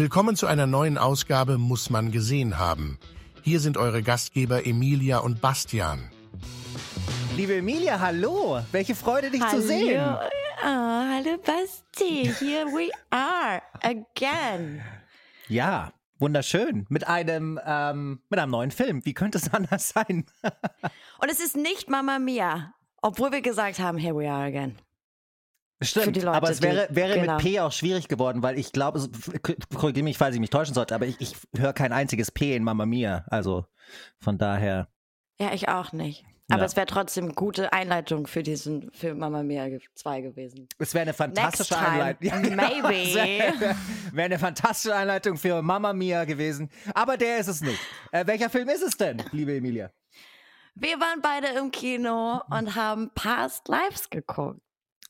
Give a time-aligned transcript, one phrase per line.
[0.00, 2.98] Willkommen zu einer neuen Ausgabe Muss man gesehen haben.
[3.42, 6.10] Hier sind eure Gastgeber Emilia und Bastian.
[7.36, 8.62] Liebe Emilia, hallo.
[8.72, 9.60] Welche Freude, dich hallo.
[9.60, 10.00] zu sehen.
[10.00, 14.80] Oh, hallo Basti, here we are again.
[15.48, 16.86] Ja, wunderschön.
[16.88, 19.04] Mit einem, ähm, mit einem neuen Film.
[19.04, 20.24] Wie könnte es anders sein?
[21.18, 22.72] Und es ist nicht Mama Mia,
[23.02, 24.78] obwohl wir gesagt haben, here we are again.
[25.82, 27.34] Stimmt, aber es wäre, die- wäre genau.
[27.36, 29.00] mit P auch schwierig geworden, weil ich glaube,
[29.74, 32.62] korrigiere mich, falls ich mich täuschen sollte, aber ich, ich höre kein einziges P in
[32.64, 33.24] Mamma Mia.
[33.28, 33.64] Also
[34.20, 34.88] von daher.
[35.38, 36.24] Ja, ich auch nicht.
[36.50, 36.66] Aber Ja.
[36.66, 40.68] es wäre trotzdem eine gute Einleitung für diesen, für Mama Mia 2 gewesen.
[40.78, 42.26] Es wäre eine fantastische Einleitung.
[42.28, 42.62] Ja, genau.
[42.62, 43.14] maybe.
[43.14, 43.76] Wäre
[44.12, 46.68] wär eine fantastische Einleitung für Mamma Mia gewesen.
[46.92, 47.78] Aber der ist es nicht.
[48.10, 49.90] Äh, welcher Film ist es denn, liebe Emilia?
[50.74, 54.60] Wir waren beide im Kino und haben Past Lives geguckt.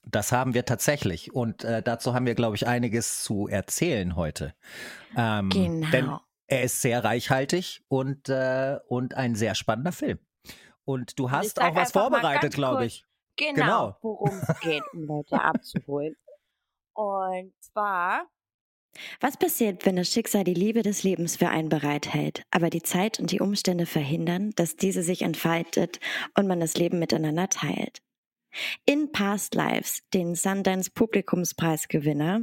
[0.07, 1.33] Das haben wir tatsächlich.
[1.35, 4.55] Und äh, dazu haben wir, glaube ich, einiges zu erzählen heute.
[5.17, 5.91] Ähm, Genau.
[5.91, 6.11] Denn
[6.47, 10.19] er ist sehr reichhaltig und, äh, und ein sehr spannender Film.
[10.85, 13.05] Und du hast auch was vorbereitet, glaube ich.
[13.37, 13.97] Genau, Genau.
[14.03, 16.17] worum es geht, um Leute abzuholen.
[16.95, 18.27] Und zwar.
[19.21, 23.21] Was passiert, wenn das Schicksal die Liebe des Lebens für einen bereithält, aber die Zeit
[23.21, 26.01] und die Umstände verhindern, dass diese sich entfaltet
[26.37, 28.03] und man das Leben miteinander teilt?
[28.85, 32.43] In Past Lives, den Sundance Publikumspreisgewinner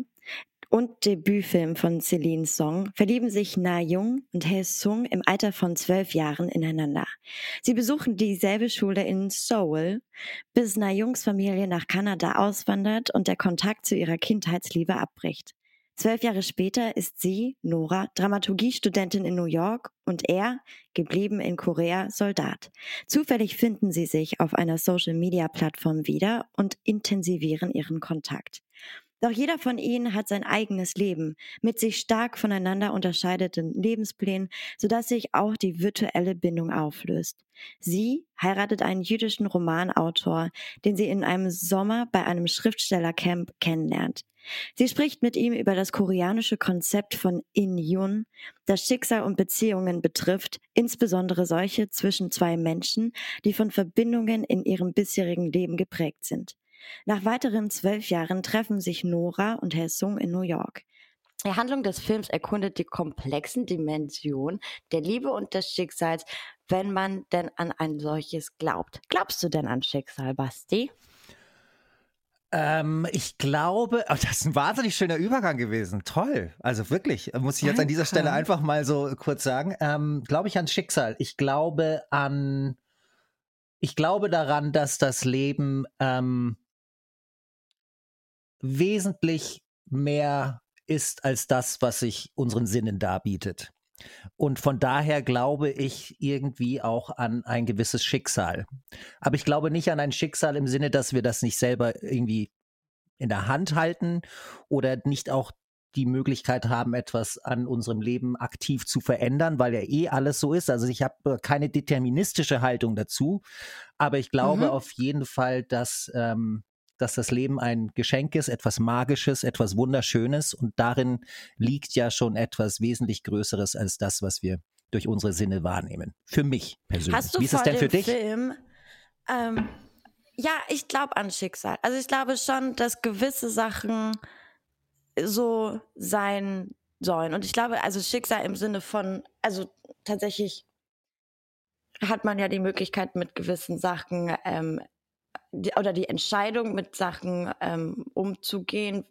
[0.70, 5.76] und Debütfilm von Celine Song, verlieben sich Na Jung und Hae Sung im Alter von
[5.76, 7.06] zwölf Jahren ineinander.
[7.62, 10.02] Sie besuchen dieselbe Schule in Seoul,
[10.54, 15.57] bis Na Jungs Familie nach Kanada auswandert und der Kontakt zu ihrer Kindheitsliebe abbricht.
[15.98, 20.59] Zwölf Jahre später ist sie, Nora, Dramaturgiestudentin in New York und er,
[20.94, 22.72] geblieben in Korea, Soldat.
[23.08, 28.62] Zufällig finden sie sich auf einer Social-Media-Plattform wieder und intensivieren ihren Kontakt.
[29.20, 35.08] Doch jeder von ihnen hat sein eigenes Leben mit sich stark voneinander unterscheideten Lebensplänen, sodass
[35.08, 37.44] sich auch die virtuelle Bindung auflöst.
[37.80, 40.50] Sie heiratet einen jüdischen Romanautor,
[40.86, 44.22] den sie in einem Sommer bei einem Schriftstellercamp kennenlernt.
[44.76, 48.26] Sie spricht mit ihm über das koreanische Konzept von In-Yun,
[48.66, 53.14] das Schicksal und Beziehungen betrifft, insbesondere solche zwischen zwei Menschen,
[53.45, 56.57] die von Verbindungen in ihrem bisherigen Leben geprägt sind.
[57.05, 60.83] Nach weiteren zwölf Jahren treffen sich Nora und Herr Sung in New York.
[61.45, 64.60] Die Handlung des Films erkundet die komplexen Dimensionen
[64.92, 66.26] der Liebe und des Schicksals,
[66.67, 69.02] wenn man denn an ein solches glaubt.
[69.10, 70.92] Glaubst du denn an Schicksal, Basti?
[72.52, 76.04] Ähm, ich glaube, oh, das ist ein wahnsinnig schöner Übergang gewesen.
[76.05, 76.54] Toll.
[76.60, 78.05] Also wirklich, muss ich jetzt an dieser.
[78.05, 79.76] Stelle einfach mal so kurz sagen.
[79.82, 81.16] Ähm, glaube ich an Schicksal.
[81.20, 82.77] Ich glaube an,
[83.80, 86.55] ich glaube daran, dass das Leben ähm,
[88.62, 93.72] wesentlich mehr ist als das, was sich unseren Sinnen darbietet.
[94.36, 98.66] Und von daher glaube ich irgendwie auch an ein gewisses Schicksal.
[99.20, 102.52] Aber ich glaube nicht an ein Schicksal im Sinne, dass wir das nicht selber irgendwie
[103.17, 104.22] in der Hand halten
[104.70, 105.52] oder nicht auch
[105.96, 110.54] die Möglichkeit haben, etwas an unserem Leben aktiv zu verändern, weil ja eh alles so
[110.54, 110.70] ist.
[110.70, 113.42] Also ich habe keine deterministische Haltung dazu,
[113.98, 114.70] aber ich glaube Mhm.
[114.70, 116.64] auf jeden Fall, dass, ähm,
[116.98, 121.20] dass das Leben ein Geschenk ist, etwas Magisches, etwas Wunderschönes und darin
[121.58, 124.60] liegt ja schon etwas wesentlich Größeres als das, was wir
[124.92, 126.14] durch unsere Sinne wahrnehmen.
[126.26, 127.16] Für mich persönlich.
[127.16, 128.06] Hast du Wie ist es denn für dich?
[128.06, 128.54] Film?
[129.30, 129.68] Ähm,
[130.36, 131.78] ja, ich glaube an Schicksal.
[131.81, 134.14] Also ich glaube schon, dass gewisse Sachen
[135.19, 137.34] so sein sollen.
[137.34, 139.69] Und ich glaube, also Schicksal im Sinne von, also
[140.04, 140.66] tatsächlich
[142.02, 144.80] hat man ja die Möglichkeit mit gewissen Sachen ähm,
[145.52, 149.06] die, oder die Entscheidung mit Sachen ähm, umzugehen.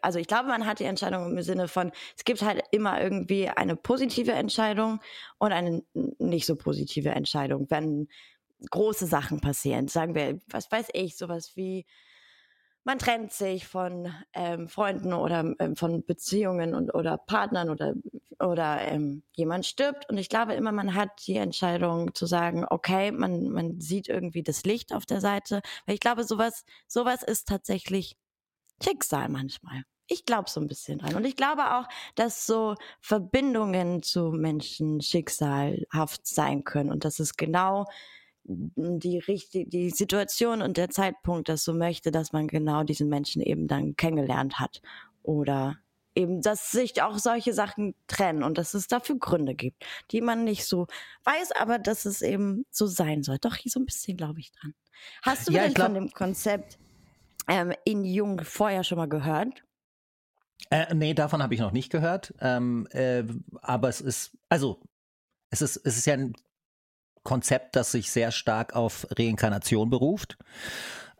[0.00, 3.48] Also ich glaube, man hat die Entscheidung im Sinne von, es gibt halt immer irgendwie
[3.48, 5.00] eine positive Entscheidung
[5.38, 8.08] und eine nicht so positive Entscheidung, wenn
[8.70, 9.88] große Sachen passieren.
[9.88, 11.84] Sagen wir, was weiß ich, sowas wie
[12.86, 17.94] man trennt sich von ähm, Freunden oder ähm, von Beziehungen und oder Partnern oder
[18.38, 20.08] oder ähm, jemand stirbt.
[20.08, 24.44] Und ich glaube immer man hat die Entscheidung zu sagen okay man man sieht irgendwie
[24.44, 25.62] das Licht auf der Seite.
[25.84, 28.16] Weil ich glaube sowas sowas ist tatsächlich
[28.80, 29.82] Schicksal manchmal.
[30.06, 31.16] Ich glaube so ein bisschen dran.
[31.16, 37.36] Und ich glaube auch dass so Verbindungen zu Menschen schicksalhaft sein können und dass es
[37.36, 37.86] genau
[38.48, 43.42] die richtige, die Situation und der Zeitpunkt das so möchte, dass man genau diesen Menschen
[43.42, 44.82] eben dann kennengelernt hat.
[45.22, 45.78] Oder
[46.14, 50.44] eben, dass sich auch solche Sachen trennen und dass es dafür Gründe gibt, die man
[50.44, 50.86] nicht so
[51.24, 53.38] weiß, aber dass es eben so sein soll.
[53.38, 54.74] Doch, so ein bisschen glaube ich dran.
[55.22, 56.78] Hast du Ja, denn glaub- von dem Konzept
[57.48, 59.62] ähm, in Jung vorher schon mal gehört?
[60.70, 62.32] Äh, nee, davon habe ich noch nicht gehört.
[62.40, 63.24] Ähm, äh,
[63.60, 64.80] aber es ist, also,
[65.50, 66.32] es ist, es ist ja ein
[67.26, 70.38] Konzept, das sich sehr stark auf Reinkarnation beruft.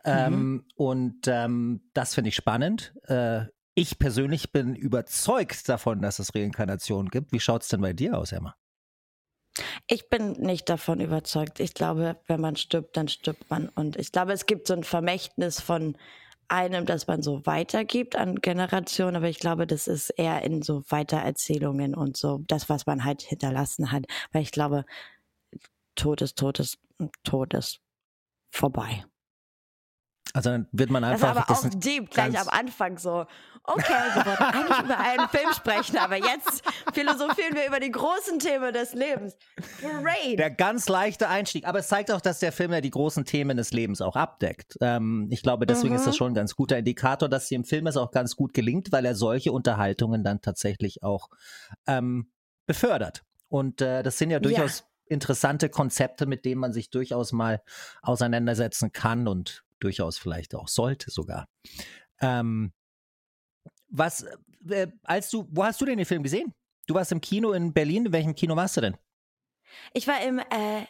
[0.05, 0.65] Ähm, mhm.
[0.75, 2.93] Und ähm, das finde ich spannend.
[3.03, 3.41] Äh,
[3.75, 7.33] ich persönlich bin überzeugt davon, dass es Reinkarnation gibt.
[7.33, 8.55] Wie schaut es denn bei dir aus, Emma?
[9.87, 11.59] Ich bin nicht davon überzeugt.
[11.59, 13.69] Ich glaube, wenn man stirbt, dann stirbt man.
[13.69, 15.97] Und ich glaube, es gibt so ein Vermächtnis von
[16.47, 20.83] einem, das man so weitergibt an Generationen, aber ich glaube, das ist eher in so
[20.87, 24.05] Weitererzählungen und so das, was man halt hinterlassen hat.
[24.31, 24.85] Weil ich glaube,
[25.97, 26.77] Tod ist, Tod ist,
[27.23, 27.81] Tod ist
[28.49, 29.05] vorbei.
[30.33, 31.33] Also dann wird man einfach.
[31.47, 33.25] Das ist aber auch deep gleich am Anfang so.
[33.63, 36.63] Okay, wir wollten eigentlich über einen Film sprechen, aber jetzt
[36.93, 39.35] philosophieren wir über die großen Themen des Lebens.
[39.81, 40.39] Great.
[40.39, 41.67] Der ganz leichte Einstieg.
[41.67, 44.77] Aber es zeigt auch, dass der Film ja die großen Themen des Lebens auch abdeckt.
[44.79, 45.99] Ähm, ich glaube, deswegen mhm.
[45.99, 46.17] ist das mhm.
[46.17, 49.15] schon ein ganz guter Indikator, dass dem Film es auch ganz gut gelingt, weil er
[49.15, 51.29] solche Unterhaltungen dann tatsächlich auch
[51.87, 52.31] ähm,
[52.67, 53.23] befördert.
[53.49, 54.85] Und äh, das sind ja durchaus ja.
[55.09, 57.61] Interessante Konzepte, mit denen man sich durchaus mal
[58.01, 61.47] auseinandersetzen kann und durchaus vielleicht auch sollte sogar.
[62.21, 62.73] Ähm,
[63.89, 64.25] was,
[64.69, 66.53] äh, als du, wo hast du denn den Film gesehen?
[66.87, 68.05] Du warst im Kino in Berlin.
[68.07, 68.97] In welchem Kino warst du denn?
[69.93, 70.85] Ich war im äh,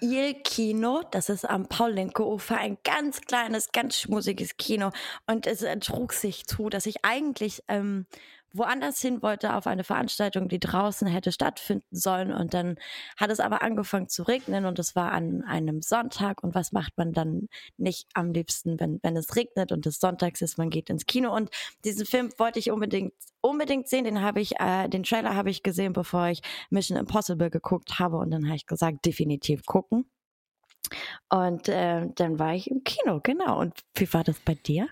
[0.00, 4.90] Il-Kino, das ist am Paul-Linke-Ufer, ein ganz kleines, ganz schmusiges Kino.
[5.26, 8.06] Und es äh, trug sich zu, dass ich eigentlich ähm,
[8.52, 12.32] woanders hin wollte auf eine Veranstaltung, die draußen hätte stattfinden sollen.
[12.32, 12.76] Und dann
[13.16, 16.42] hat es aber angefangen zu regnen und es war an einem Sonntag.
[16.42, 20.42] Und was macht man dann nicht am liebsten, wenn, wenn es regnet und es sonntags
[20.42, 20.58] ist?
[20.58, 21.34] Man geht ins Kino.
[21.34, 21.50] Und
[21.84, 24.04] diesen Film wollte ich unbedingt, unbedingt sehen.
[24.04, 28.16] Den habe ich, äh, den Trailer habe ich gesehen, bevor ich Mission Impossible geguckt habe.
[28.18, 30.06] Und dann habe ich gesagt, definitiv gucken.
[31.28, 33.60] Und äh, dann war ich im Kino, genau.
[33.60, 34.88] Und wie war das bei dir?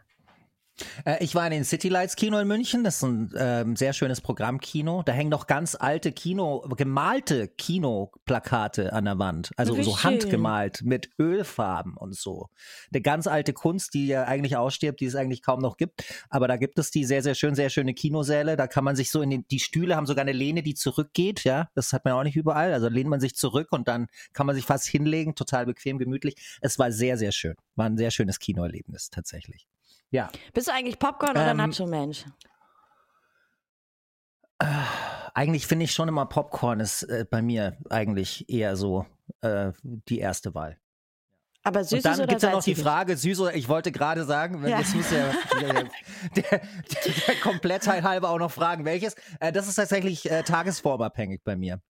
[1.05, 2.85] Äh, ich war in den City Lights Kino in München.
[2.85, 5.03] Das ist ein ähm, sehr schönes Programmkino.
[5.05, 9.51] Da hängen noch ganz alte Kino, gemalte Kinoplakate an der Wand.
[9.57, 12.49] Also Wie so handgemalt mit Ölfarben und so.
[12.93, 16.05] Eine ganz alte Kunst, die ja eigentlich ausstirbt, die es eigentlich kaum noch gibt.
[16.31, 18.57] Aber da gibt es die sehr, sehr schön, sehr schöne Kinosäle.
[18.57, 21.45] Da kann man sich so in den, die Stühle haben sogar eine Lehne, die zurückgeht.
[21.45, 22.73] Ja, das hat man auch nicht überall.
[22.73, 25.35] Also lehnt man sich zurück und dann kann man sich fast hinlegen.
[25.35, 26.35] Total bequem, gemütlich.
[26.61, 27.55] Es war sehr, sehr schön.
[27.77, 29.67] War ein sehr schönes Kinoerlebnis tatsächlich.
[30.11, 30.31] Ja.
[30.55, 32.25] Bist du eigentlich Popcorn oder ähm, Nacho-Mensch?
[34.59, 34.67] Äh,
[35.35, 39.07] eigentlich finde ich schon immer Popcorn ist äh, bei mir eigentlich eher so
[39.41, 40.79] äh, die erste Wahl.
[41.65, 44.25] Aber süß Und dann gibt es ja noch die Frage, süß oder ich wollte gerade
[44.25, 44.79] sagen, wenn ja.
[44.79, 45.73] jetzt muss der, der,
[46.35, 46.61] der,
[47.27, 49.15] der Komplettheit halber auch noch fragen, welches.
[49.39, 51.81] Äh, das ist tatsächlich äh, tagesformabhängig bei mir.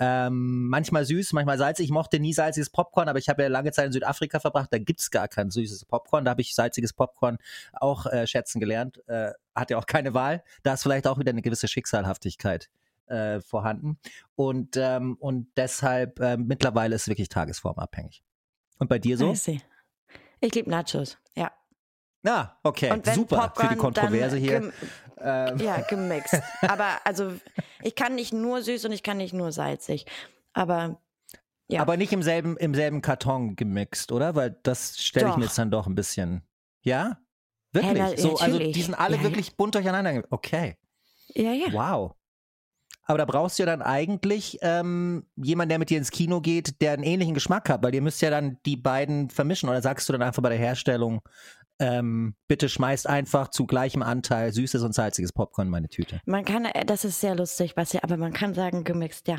[0.00, 1.86] Ähm, manchmal süß, manchmal salzig.
[1.86, 4.72] Ich mochte nie salziges Popcorn, aber ich habe ja lange Zeit in Südafrika verbracht.
[4.72, 6.24] Da gibt's gar kein süßes Popcorn.
[6.24, 7.38] Da habe ich salziges Popcorn
[7.72, 9.02] auch äh, schätzen gelernt.
[9.08, 10.44] Äh, hat ja auch keine Wahl.
[10.62, 12.68] Da ist vielleicht auch wieder eine gewisse Schicksalhaftigkeit
[13.06, 13.98] äh, vorhanden.
[14.36, 18.22] Und, ähm, und deshalb äh, mittlerweile ist es wirklich tagesformabhängig.
[18.78, 19.32] Und bei dir so?
[20.40, 21.50] Ich liebe Nachos, ja.
[22.24, 24.72] Ah, okay, super Popcorn, für die Kontroverse hier.
[25.20, 25.58] Ähm.
[25.58, 26.40] Ja, gemixt.
[26.62, 27.32] Aber also,
[27.82, 30.06] ich kann nicht nur süß und ich kann nicht nur salzig.
[30.52, 30.98] Aber
[31.70, 31.82] ja.
[31.82, 34.34] Aber nicht im selben, im selben Karton gemixt, oder?
[34.34, 36.42] Weil das stelle ich mir jetzt dann doch ein bisschen.
[36.82, 37.18] Ja?
[37.72, 38.00] Wirklich?
[38.00, 40.24] Hey, so, also die sind alle ja, wirklich bunt durcheinander.
[40.30, 40.76] Okay.
[41.34, 41.70] Ja, ja.
[41.72, 42.14] Wow.
[43.04, 46.80] Aber da brauchst du ja dann eigentlich ähm, jemanden, der mit dir ins Kino geht,
[46.80, 49.68] der einen ähnlichen Geschmack hat, weil ihr müsst ja dann die beiden vermischen.
[49.68, 51.20] Oder sagst du dann einfach bei der Herstellung,
[51.78, 56.20] ähm, bitte schmeißt einfach zu gleichem Anteil süßes und salziges Popcorn in meine Tüte.
[56.26, 59.38] Man kann, äh, das ist sehr lustig, was ja, aber man kann sagen gemixt, ja.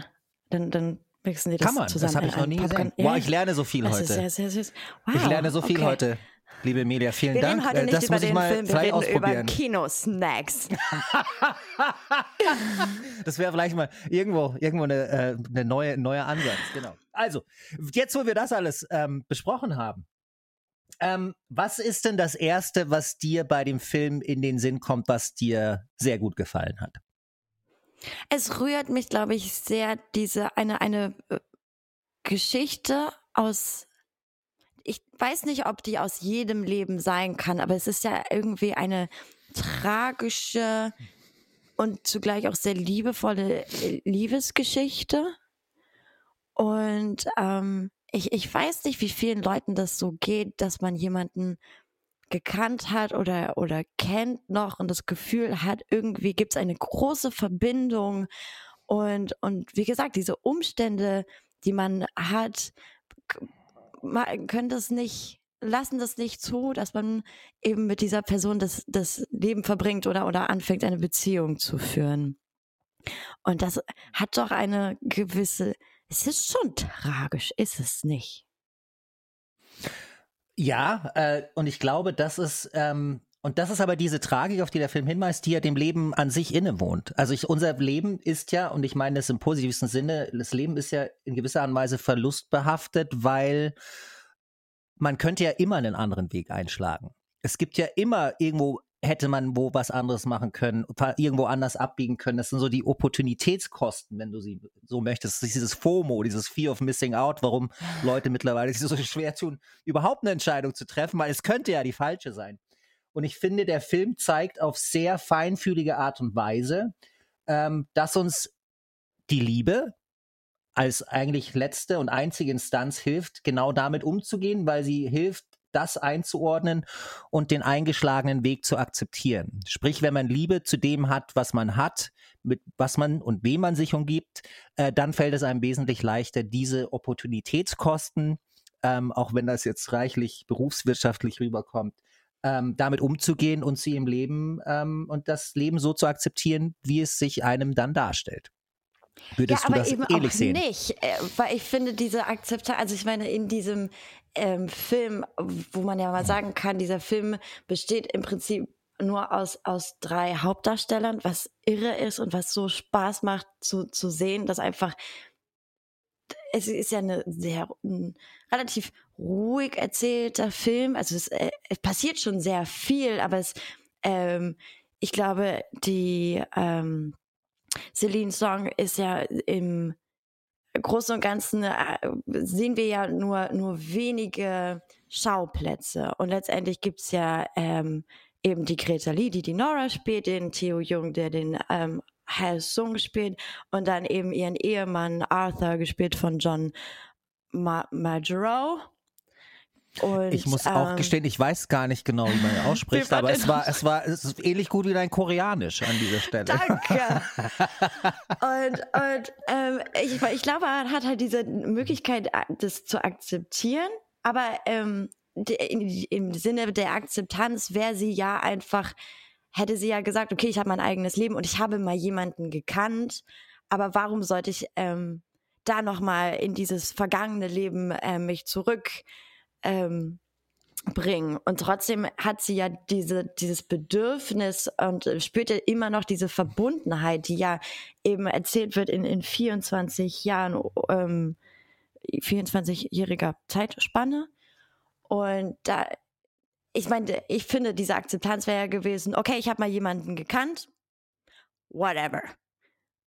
[0.49, 2.13] Dann, dann mixen sie das kann man, zusammen.
[2.13, 2.91] Das habe ich noch nie Popcorn.
[2.95, 3.09] gesehen.
[3.09, 4.03] Wow, ich lerne so viel das heute.
[4.03, 4.73] Ist sehr, sehr süß.
[5.05, 5.85] Wow, ich lerne so viel okay.
[5.85, 6.17] heute.
[6.63, 7.61] Liebe Emilia, vielen wir Dank.
[7.61, 9.31] Reden heute äh, nicht das über muss ich mal Film, wir reden ausprobieren.
[9.31, 10.69] Über Kinosnacks.
[13.25, 16.57] das wäre vielleicht mal irgendwo, irgendwo eine, äh, eine neue, neuer Ansatz.
[16.73, 16.95] Genau.
[17.13, 17.43] Also,
[17.93, 20.05] jetzt, wo wir das alles ähm, besprochen haben,
[20.99, 25.07] ähm, was ist denn das Erste, was dir bei dem Film in den Sinn kommt,
[25.07, 26.97] was dir sehr gut gefallen hat?
[28.29, 31.39] Es rührt mich, glaube ich, sehr diese eine eine äh,
[32.23, 33.87] Geschichte aus.
[34.83, 38.73] Ich weiß nicht, ob die aus jedem Leben sein kann, aber es ist ja irgendwie
[38.73, 39.09] eine
[39.53, 40.93] tragische
[41.75, 45.33] und zugleich auch sehr liebevolle äh, Liebesgeschichte.
[46.53, 51.57] Und ähm, ich, ich weiß nicht, wie vielen Leuten das so geht, dass man jemanden
[52.29, 57.31] gekannt hat oder, oder kennt noch und das Gefühl hat, irgendwie gibt es eine große
[57.31, 58.27] Verbindung
[58.85, 61.25] und, und wie gesagt, diese Umstände,
[61.63, 62.71] die man hat,
[64.47, 67.23] könnte es nicht lassen das nicht zu, dass man
[67.61, 72.39] eben mit dieser Person das, das Leben verbringt oder, oder anfängt, eine Beziehung zu führen.
[73.43, 73.81] Und das
[74.13, 75.73] hat doch eine gewisse,
[76.09, 78.45] es ist schon tragisch, ist es nicht?
[80.57, 84.71] Ja, äh, und ich glaube, das ist, ähm, und das ist aber diese Tragik, auf
[84.71, 87.17] die der Film hinweist, die ja dem Leben an sich innewohnt.
[87.17, 90.75] Also ich, unser Leben ist ja, und ich meine das im positivsten Sinne, das Leben
[90.75, 93.73] ist ja in gewisser Art und Weise verlustbehaftet, weil
[94.95, 97.11] man könnte ja immer einen anderen Weg einschlagen.
[97.41, 100.85] Es gibt ja immer irgendwo hätte man wo was anderes machen können,
[101.17, 102.37] irgendwo anders abbiegen können.
[102.37, 105.41] Das sind so die Opportunitätskosten, wenn du sie so möchtest.
[105.41, 107.71] Dieses FOMO, dieses Fear of Missing Out, warum
[108.03, 111.83] Leute mittlerweile sich so schwer tun, überhaupt eine Entscheidung zu treffen, weil es könnte ja
[111.83, 112.59] die falsche sein.
[113.13, 116.93] Und ich finde, der Film zeigt auf sehr feinfühlige Art und Weise,
[117.47, 118.53] ähm, dass uns
[119.29, 119.93] die Liebe
[120.73, 126.85] als eigentlich letzte und einzige Instanz hilft, genau damit umzugehen, weil sie hilft, das einzuordnen
[127.29, 129.59] und den eingeschlagenen Weg zu akzeptieren.
[129.67, 132.11] Sprich, wenn man Liebe zu dem hat, was man hat,
[132.43, 134.41] mit was man und wem man sich umgibt,
[134.75, 138.39] äh, dann fällt es einem wesentlich leichter, diese Opportunitätskosten,
[138.83, 141.93] ähm, auch wenn das jetzt reichlich berufswirtschaftlich rüberkommt,
[142.43, 147.01] ähm, damit umzugehen und sie im Leben ähm, und das Leben so zu akzeptieren, wie
[147.01, 148.49] es sich einem dann darstellt.
[149.35, 150.53] Würdest ja, aber du das eben ähnlich auch sehen?
[150.53, 153.89] nicht, äh, weil ich finde diese Akzeptanz, also ich meine in diesem
[154.35, 155.25] ähm, Film,
[155.71, 158.67] wo man ja mal sagen kann, dieser Film besteht im Prinzip
[159.01, 164.09] nur aus, aus drei Hauptdarstellern, was irre ist und was so Spaß macht zu, zu
[164.09, 164.95] sehen, dass einfach
[166.51, 168.15] es ist ja eine sehr ein
[168.51, 170.95] relativ ruhig erzählter Film.
[170.95, 173.53] Also es, äh, es passiert schon sehr viel, aber es,
[174.03, 174.55] ähm,
[174.99, 177.13] ich glaube, die ähm,
[177.93, 179.95] Celine Song ist ja im
[180.73, 181.97] Großen und Ganzen äh,
[182.27, 186.13] sehen wir ja nur, nur wenige Schauplätze.
[186.17, 188.03] Und letztendlich gibt's ja ähm,
[188.43, 192.59] eben die Greta Lee, die die Nora spielt, den Theo Jung, der den ähm, Hal
[192.61, 196.71] Sung spielt und dann eben ihren Ehemann Arthur, gespielt von John
[197.51, 198.79] Ma Majoreau.
[200.01, 203.31] Und, ich muss auch ähm, gestehen, ich weiß gar nicht genau, wie man ausspricht, aber
[203.31, 206.45] es war, es war es ist ähnlich gut wie dein Koreanisch an dieser Stelle.
[206.45, 207.21] Danke.
[208.41, 212.29] und und ähm, ich, ich glaube, er hat halt diese Möglichkeit,
[212.59, 213.89] das zu akzeptieren,
[214.21, 218.93] aber ähm, im Sinne der Akzeptanz wäre sie ja einfach,
[219.51, 222.51] hätte sie ja gesagt, okay, ich habe mein eigenes Leben und ich habe mal jemanden
[222.51, 223.23] gekannt,
[223.69, 225.23] aber warum sollte ich ähm,
[225.63, 228.91] da nochmal in dieses vergangene Leben äh, mich zurück
[229.63, 230.19] ähm,
[230.85, 231.37] bringen.
[231.37, 237.27] Und trotzdem hat sie ja diese, dieses Bedürfnis und spürt ja immer noch diese Verbundenheit,
[237.27, 237.59] die ja
[238.03, 241.35] eben erzählt wird in, in 24 Jahren, ähm,
[242.11, 244.27] 24-jähriger Zeitspanne.
[245.03, 245.87] Und da,
[246.73, 250.69] ich meine, ich finde, diese Akzeptanz wäre ja gewesen, okay, ich habe mal jemanden gekannt,
[251.69, 252.21] whatever.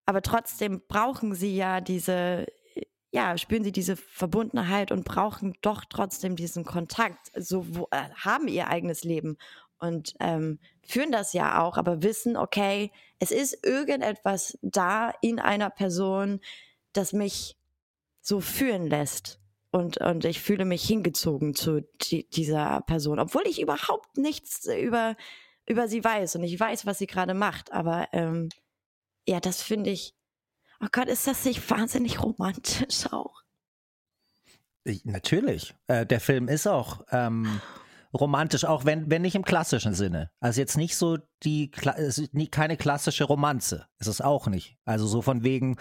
[0.05, 2.47] Aber trotzdem brauchen sie ja diese,
[3.13, 8.49] ja, spüren sie diese Verbundenheit und brauchen doch trotzdem diesen Kontakt, so wo, äh, haben
[8.49, 9.37] ihr eigenes Leben
[9.79, 15.69] und ähm, führen das ja auch, aber wissen, okay, es ist irgendetwas da in einer
[15.69, 16.41] Person,
[16.95, 17.57] das mich
[18.23, 19.41] so fühlen lässt.
[19.71, 25.17] Und, und ich fühle mich hingezogen zu die, dieser Person, obwohl ich überhaupt nichts über,
[25.67, 27.73] über sie weiß und ich weiß, was sie gerade macht.
[27.73, 28.49] Aber ähm,
[29.27, 30.15] ja, das finde ich,
[30.83, 33.43] Oh Gott, ist das nicht wahnsinnig romantisch auch?
[34.85, 35.75] Ich, natürlich.
[35.87, 37.61] Äh, der Film ist auch ähm,
[38.13, 40.33] romantisch, auch wenn, wenn nicht im klassischen Sinne.
[40.41, 43.87] Also jetzt nicht so die, keine klassische Romanze.
[43.99, 44.77] Ist es auch nicht.
[44.85, 45.77] Also so von wegen.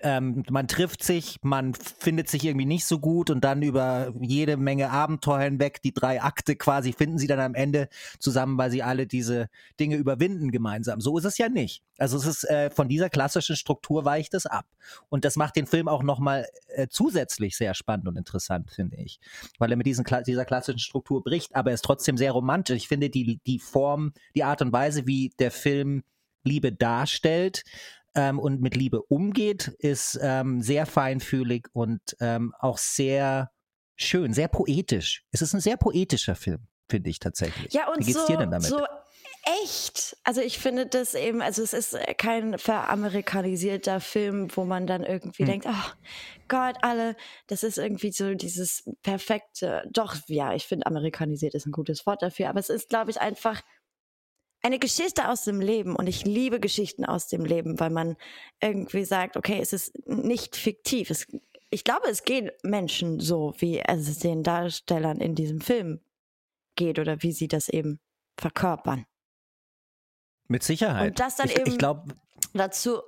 [0.00, 4.56] Ähm, man trifft sich, man findet sich irgendwie nicht so gut und dann über jede
[4.56, 8.82] Menge Abenteuer hinweg, die drei Akte quasi, finden sie dann am Ende zusammen, weil sie
[8.82, 11.00] alle diese Dinge überwinden gemeinsam.
[11.00, 11.82] So ist es ja nicht.
[11.98, 14.66] Also es ist äh, von dieser klassischen Struktur weicht es ab.
[15.08, 19.18] Und das macht den Film auch nochmal äh, zusätzlich sehr spannend und interessant, finde ich.
[19.58, 22.76] Weil er mit diesen, dieser klassischen Struktur bricht, aber er ist trotzdem sehr romantisch.
[22.76, 26.02] Ich finde die, die Form, die Art und Weise, wie der Film
[26.42, 27.64] Liebe darstellt
[28.14, 33.50] ähm, und mit Liebe umgeht, ist ähm, sehr feinfühlig und ähm, auch sehr
[33.96, 35.24] schön, sehr poetisch.
[35.32, 37.72] Es ist ein sehr poetischer Film, finde ich tatsächlich.
[37.72, 38.68] Ja, und Wie geht's so, dir denn damit?
[38.68, 38.84] So
[39.64, 40.16] echt.
[40.24, 45.44] Also ich finde das eben, also es ist kein veramerikanisierter Film, wo man dann irgendwie
[45.44, 45.46] hm.
[45.46, 45.92] denkt, oh
[46.48, 51.72] Gott, alle, das ist irgendwie so dieses perfekte, doch, ja, ich finde amerikanisiert ist ein
[51.72, 53.62] gutes Wort dafür, aber es ist, glaube ich, einfach
[54.66, 58.16] eine Geschichte aus dem Leben und ich liebe Geschichten aus dem Leben, weil man
[58.60, 61.08] irgendwie sagt, okay, es ist nicht fiktiv.
[61.10, 61.28] Es,
[61.70, 66.00] ich glaube, es geht Menschen so, wie es den Darstellern in diesem Film
[66.74, 68.00] geht oder wie sie das eben
[68.36, 69.06] verkörpern.
[70.48, 71.10] Mit Sicherheit.
[71.10, 72.04] Und das dann ich, eben ich glaub,
[72.52, 73.02] dazu,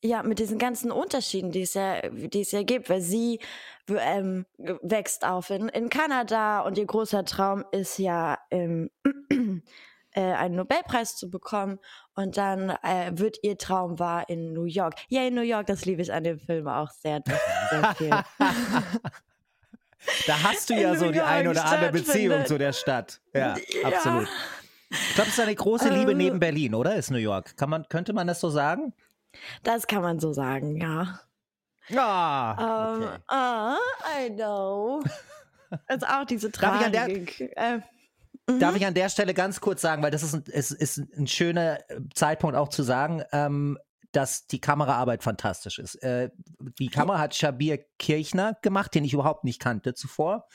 [0.00, 3.40] ja, mit diesen ganzen Unterschieden, die es ja, die es ja gibt, weil sie
[3.88, 8.90] ähm, wächst auf in, in Kanada und ihr großer Traum ist ja, ähm,
[10.14, 11.78] äh, einen Nobelpreis zu bekommen
[12.14, 14.94] und dann äh, wird ihr Traum wahr in New York.
[15.08, 17.22] Ja, in New York, das liebe ich an dem Film auch sehr,
[17.70, 18.10] sehr viel.
[20.26, 23.20] da hast du ja so die eine oder andere Beziehung zu der Stadt.
[23.32, 23.88] Ja, ja.
[23.88, 24.28] absolut.
[24.90, 26.94] Ich glaube, es ist eine große Liebe ähm, neben Berlin, oder?
[26.94, 27.56] Ist New York.
[27.56, 28.94] Kann man, könnte man das so sagen?
[29.64, 31.20] Das kann man so sagen, ja.
[31.94, 33.18] Ah, um, okay.
[33.30, 33.76] uh,
[34.24, 35.02] I know.
[35.88, 36.92] Also auch diese Tragik.
[36.92, 37.80] Darf ich, der, äh,
[38.48, 38.60] mhm.
[38.60, 41.26] darf ich an der Stelle ganz kurz sagen, weil das ist ein, ist, ist ein
[41.26, 41.80] schöner
[42.14, 43.78] Zeitpunkt auch zu sagen, ähm,
[44.12, 45.96] dass die Kameraarbeit fantastisch ist.
[45.96, 46.30] Äh,
[46.78, 50.46] die Kamera hat Shabir Kirchner gemacht, den ich überhaupt nicht kannte zuvor.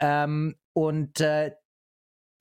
[0.00, 1.52] Ähm, und äh,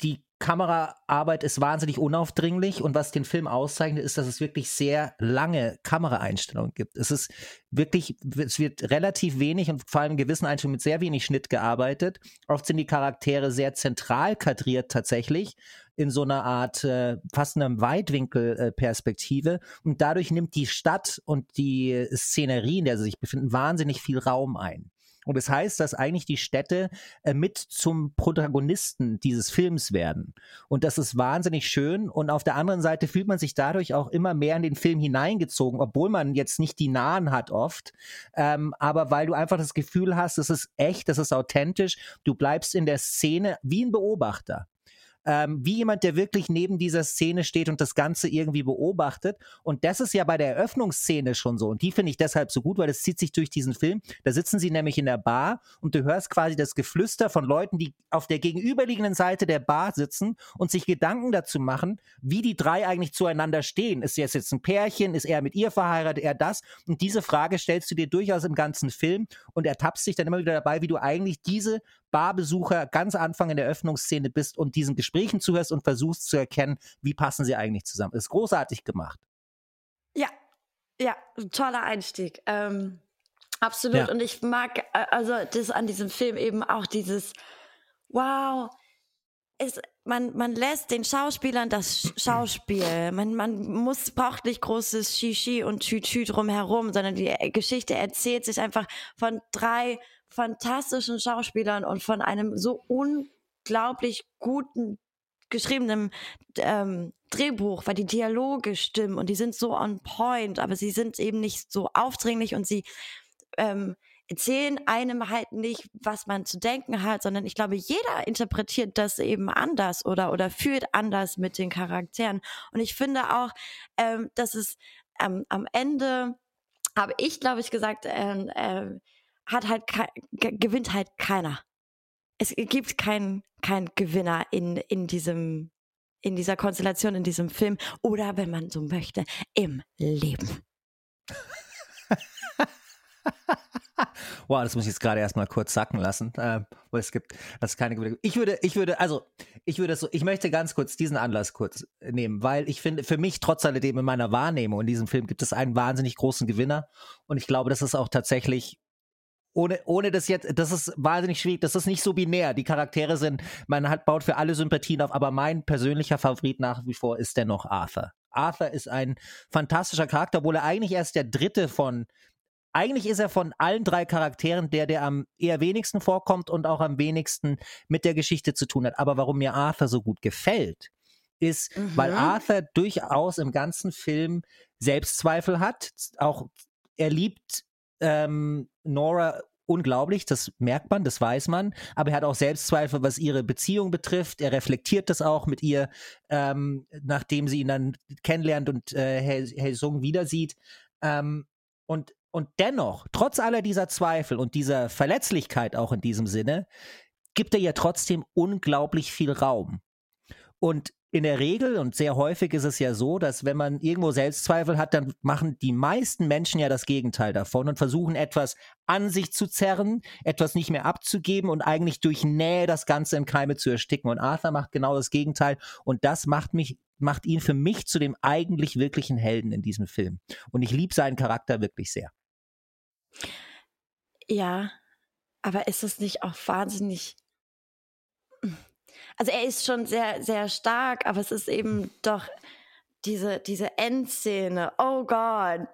[0.01, 5.13] die Kameraarbeit ist wahnsinnig unaufdringlich und was den Film auszeichnet, ist, dass es wirklich sehr
[5.19, 6.97] lange Kameraeinstellungen gibt.
[6.97, 7.31] Es ist
[7.71, 11.49] wirklich, es wird relativ wenig und vor allem in gewissen Einstellungen mit sehr wenig Schnitt
[11.49, 12.19] gearbeitet.
[12.47, 15.57] Oft sind die Charaktere sehr zentral kadriert tatsächlich
[15.97, 21.57] in so einer Art äh, fast einer Weitwinkelperspektive äh, und dadurch nimmt die Stadt und
[21.57, 24.89] die Szenerie, in der sie sich befinden, wahnsinnig viel Raum ein.
[25.25, 26.89] Und das heißt, dass eigentlich die Städte
[27.23, 30.33] äh, mit zum Protagonisten dieses Films werden.
[30.69, 32.09] Und das ist wahnsinnig schön.
[32.09, 34.99] Und auf der anderen Seite fühlt man sich dadurch auch immer mehr in den Film
[34.99, 37.93] hineingezogen, obwohl man jetzt nicht die Nahen hat oft.
[38.35, 41.97] Ähm, aber weil du einfach das Gefühl hast, es ist echt, es ist authentisch.
[42.23, 44.67] Du bleibst in der Szene wie ein Beobachter
[45.25, 49.37] ähm, wie jemand, der wirklich neben dieser Szene steht und das Ganze irgendwie beobachtet.
[49.63, 51.69] Und das ist ja bei der Eröffnungsszene schon so.
[51.69, 54.01] Und die finde ich deshalb so gut, weil das zieht sich durch diesen Film.
[54.23, 57.77] Da sitzen sie nämlich in der Bar und du hörst quasi das Geflüster von Leuten,
[57.77, 62.55] die auf der gegenüberliegenden Seite der Bar sitzen und sich Gedanken dazu machen, wie die
[62.55, 64.01] drei eigentlich zueinander stehen.
[64.01, 65.15] Ist jetzt jetzt ein Pärchen?
[65.15, 66.23] Ist er mit ihr verheiratet?
[66.23, 66.61] Er das?
[66.87, 70.39] Und diese Frage stellst du dir durchaus im ganzen Film und ertappst dich dann immer
[70.39, 74.95] wieder dabei, wie du eigentlich diese Barbesucher ganz Anfang in der Öffnungsszene bist und diesen
[74.95, 78.13] Gesprächen zuhörst und versuchst zu erkennen, wie passen sie eigentlich zusammen.
[78.13, 79.19] Ist großartig gemacht.
[80.15, 80.27] Ja,
[81.01, 81.15] ja,
[81.51, 82.41] toller Einstieg.
[82.45, 82.99] Ähm,
[83.59, 84.07] absolut.
[84.07, 84.11] Ja.
[84.11, 87.33] Und ich mag äh, also das an diesem Film eben auch dieses
[88.09, 88.71] Wow.
[89.61, 93.11] Es, man, man lässt den Schauspielern das Schauspiel.
[93.11, 98.59] Man, man muss, braucht nicht großes Shishi und Tütü drumherum, sondern die Geschichte erzählt sich
[98.59, 104.99] einfach von drei fantastischen Schauspielern und von einem so unglaublich guten
[105.49, 106.11] geschriebenen
[106.57, 111.19] ähm, Drehbuch, weil die Dialoge stimmen und die sind so on point, aber sie sind
[111.19, 112.83] eben nicht so aufdringlich und sie
[113.57, 113.95] ähm,
[114.29, 119.17] erzählen einem halt nicht, was man zu denken hat, sondern ich glaube, jeder interpretiert das
[119.17, 122.41] eben anders oder oder fühlt anders mit den Charakteren.
[122.71, 123.49] Und ich finde auch,
[123.97, 124.77] ähm, dass es
[125.19, 126.35] ähm, am Ende
[126.97, 128.99] habe ich, glaube ich, gesagt, äh, äh,
[129.49, 129.83] hat halt
[130.31, 131.59] gewinnt halt keiner.
[132.37, 135.71] Es gibt keinen kein Gewinner in, in diesem,
[136.21, 140.47] in dieser Konstellation, in diesem Film oder wenn man so möchte, im Leben.
[144.47, 147.75] wow, das muss ich jetzt gerade erstmal kurz sacken lassen, äh, weil es gibt, das
[147.75, 148.15] keine Gewinner.
[148.21, 149.29] Ich würde, ich würde, also,
[149.65, 153.17] ich würde so, ich möchte ganz kurz diesen Anlass kurz nehmen, weil ich finde, für
[153.17, 156.87] mich trotz alledem in meiner Wahrnehmung in diesem Film gibt es einen wahnsinnig großen Gewinner
[157.25, 158.79] und ich glaube, das ist auch tatsächlich
[159.53, 162.53] ohne, ohne das jetzt, das ist wahnsinnig schwierig, das ist nicht so binär.
[162.53, 166.85] Die Charaktere sind, man hat, baut für alle Sympathien auf, aber mein persönlicher Favorit nach
[166.85, 168.11] wie vor ist dennoch Arthur.
[168.31, 169.15] Arthur ist ein
[169.51, 172.05] fantastischer Charakter, obwohl er eigentlich erst der dritte von,
[172.73, 176.79] eigentlich ist er von allen drei Charakteren der, der am eher wenigsten vorkommt und auch
[176.79, 177.57] am wenigsten
[177.87, 178.99] mit der Geschichte zu tun hat.
[178.99, 180.89] Aber warum mir Arthur so gut gefällt,
[181.39, 181.95] ist, mhm.
[181.95, 184.43] weil Arthur durchaus im ganzen Film
[184.77, 186.47] Selbstzweifel hat, auch
[186.97, 187.63] er liebt
[188.01, 193.19] ähm, Nora unglaublich, das merkt man, das weiß man, aber er hat auch Selbstzweifel, was
[193.19, 194.41] ihre Beziehung betrifft.
[194.41, 195.89] Er reflektiert das auch mit ihr,
[196.29, 199.21] ähm, nachdem sie ihn dann kennenlernt und äh,
[199.59, 200.55] Hei Sung wieder sieht.
[201.03, 201.45] Ähm,
[201.85, 206.67] und, und dennoch, trotz aller dieser Zweifel und dieser Verletzlichkeit auch in diesem Sinne,
[207.35, 209.81] gibt er ihr trotzdem unglaublich viel Raum.
[210.59, 214.11] Und in der Regel und sehr häufig ist es ja so, dass wenn man irgendwo
[214.11, 219.09] Selbstzweifel hat, dann machen die meisten Menschen ja das Gegenteil davon und versuchen etwas an
[219.09, 223.55] sich zu zerren, etwas nicht mehr abzugeben und eigentlich durch Nähe das Ganze im Keime
[223.55, 224.11] zu ersticken.
[224.11, 227.97] Und Arthur macht genau das Gegenteil und das macht mich macht ihn für mich zu
[227.97, 230.19] dem eigentlich wirklichen Helden in diesem Film.
[230.51, 232.11] Und ich liebe seinen Charakter wirklich sehr.
[234.27, 234.69] Ja,
[235.41, 237.15] aber ist es nicht auch wahnsinnig
[239.19, 242.25] also er ist schon sehr, sehr stark, aber es ist eben doch
[243.03, 244.71] diese, diese Endszene.
[244.77, 245.67] Oh Gott.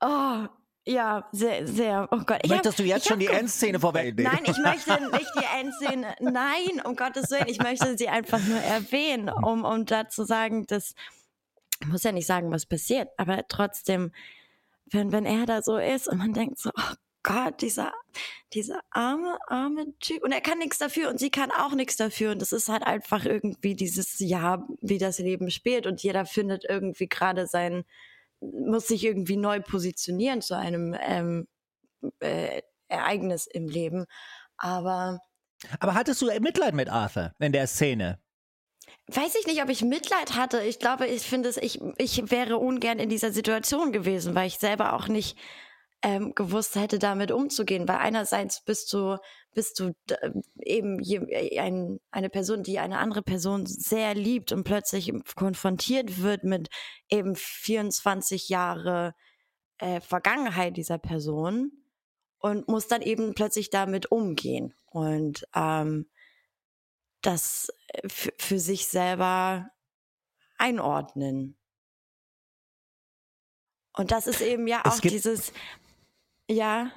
[0.00, 0.46] Oh,
[0.86, 2.08] ja, sehr, sehr.
[2.12, 2.38] Oh Gott.
[2.44, 4.32] Ich Möchtest hab, du jetzt schon die Endszene vorwegnehmen?
[4.32, 6.14] Nein, ich möchte nicht die Endszene.
[6.20, 7.48] Nein, um Gottes Willen.
[7.48, 10.94] Ich möchte sie einfach nur erwähnen, um, um da zu sagen, dass,
[11.80, 14.12] ich muss ja nicht sagen, was passiert, aber trotzdem,
[14.92, 16.94] wenn, wenn er da so ist und man denkt so, oh
[17.26, 17.92] Gott, dieser,
[18.54, 20.22] dieser arme, arme Typ.
[20.22, 22.30] Und er kann nichts dafür und sie kann auch nichts dafür.
[22.30, 25.88] Und das ist halt einfach irgendwie dieses Jahr, wie das Leben spielt.
[25.88, 27.84] Und jeder findet irgendwie gerade sein,
[28.40, 31.48] muss sich irgendwie neu positionieren zu einem ähm,
[32.20, 34.06] äh, Ereignis im Leben.
[34.56, 35.18] Aber.
[35.80, 38.20] Aber hattest du Mitleid mit Arthur in der Szene?
[39.08, 40.62] Weiß ich nicht, ob ich Mitleid hatte.
[40.62, 44.58] Ich glaube, ich finde es, ich, ich wäre ungern in dieser Situation gewesen, weil ich
[44.58, 45.36] selber auch nicht
[46.02, 47.88] ähm, gewusst hätte, damit umzugehen.
[47.88, 49.18] Weil einerseits bist du,
[49.52, 49.92] bist du
[50.60, 51.00] eben
[51.58, 56.68] ein, eine Person, die eine andere Person sehr liebt und plötzlich konfrontiert wird mit
[57.08, 59.14] eben 24 Jahre
[59.78, 61.72] äh, Vergangenheit dieser Person
[62.38, 66.08] und muss dann eben plötzlich damit umgehen und ähm,
[67.22, 69.70] das äh, für sich selber
[70.58, 71.56] einordnen.
[73.92, 75.52] Und das ist eben ja auch dieses,
[76.50, 76.90] ja.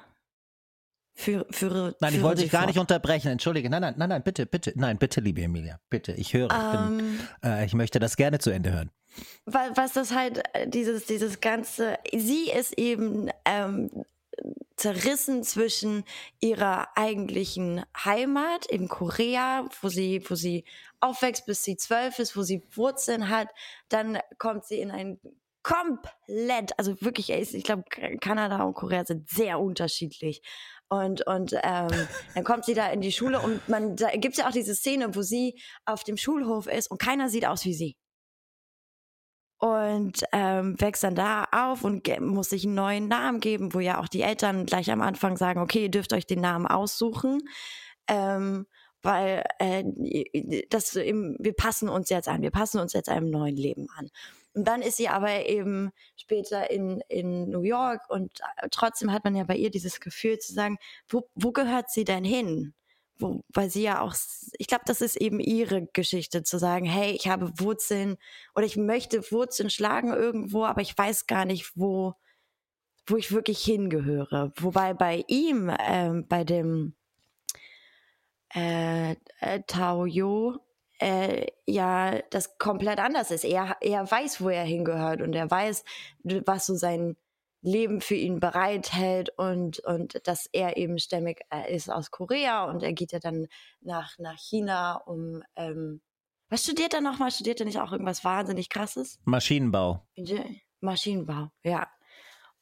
[1.12, 3.28] Für, für, nein, ich wollte dich gar nicht unterbrechen.
[3.28, 3.68] Entschuldige.
[3.68, 4.72] Nein, nein, nein, nein, bitte, bitte.
[4.76, 5.78] Nein, bitte, liebe Emilia.
[5.90, 6.12] Bitte.
[6.12, 6.48] Ich höre.
[6.50, 7.20] Ich, bin, um, ähm.
[7.44, 8.90] äh, ich möchte das gerne zu Ende hören.
[9.44, 13.90] Was, was das halt, äh, dieses, dieses ganze, sie ist eben ähm,
[14.76, 16.04] zerrissen zwischen
[16.40, 20.64] ihrer eigentlichen Heimat in Korea, wo sie, wo sie
[21.00, 23.48] aufwächst, bis sie zwölf ist, wo sie Wurzeln hat.
[23.88, 25.20] Dann kommt sie in ein
[25.62, 27.84] komplett, also wirklich, ich glaube,
[28.20, 30.42] Kanada und Korea sind sehr unterschiedlich.
[30.88, 31.88] Und, und ähm,
[32.34, 34.74] dann kommt sie da in die Schule und man, da gibt es ja auch diese
[34.74, 37.96] Szene, wo sie auf dem Schulhof ist und keiner sieht aus wie sie.
[39.58, 44.00] Und ähm, wächst dann da auf und muss sich einen neuen Namen geben, wo ja
[44.00, 47.42] auch die Eltern gleich am Anfang sagen, okay, ihr dürft euch den Namen aussuchen.
[48.08, 48.66] Ähm,
[49.02, 49.84] weil äh,
[50.68, 54.08] das, wir passen uns jetzt an, wir passen uns jetzt einem neuen Leben an.
[54.54, 59.24] Und dann ist sie aber eben später in, in New York und äh, trotzdem hat
[59.24, 62.74] man ja bei ihr dieses Gefühl zu sagen, wo, wo gehört sie denn hin?
[63.18, 64.14] Wo, weil sie ja auch,
[64.58, 68.16] ich glaube, das ist eben ihre Geschichte, zu sagen, hey, ich habe Wurzeln
[68.54, 72.14] oder ich möchte Wurzeln schlagen irgendwo, aber ich weiß gar nicht, wo,
[73.06, 74.52] wo ich wirklich hingehöre.
[74.56, 76.94] Wobei bei ihm, ähm, bei dem
[78.54, 80.58] äh, äh, Tao Yo,
[81.00, 83.44] äh, ja das komplett anders ist.
[83.44, 85.84] Er, er weiß, wo er hingehört und er weiß,
[86.22, 87.16] was so sein
[87.62, 92.82] Leben für ihn bereithält und, und dass er eben stämmig äh, ist aus Korea und
[92.82, 93.48] er geht ja dann
[93.80, 96.00] nach, nach China, um ähm,
[96.48, 97.30] was studiert er nochmal?
[97.30, 99.20] Studiert er nicht auch irgendwas wahnsinnig krasses?
[99.24, 100.04] Maschinenbau.
[100.80, 101.86] Maschinenbau, ja.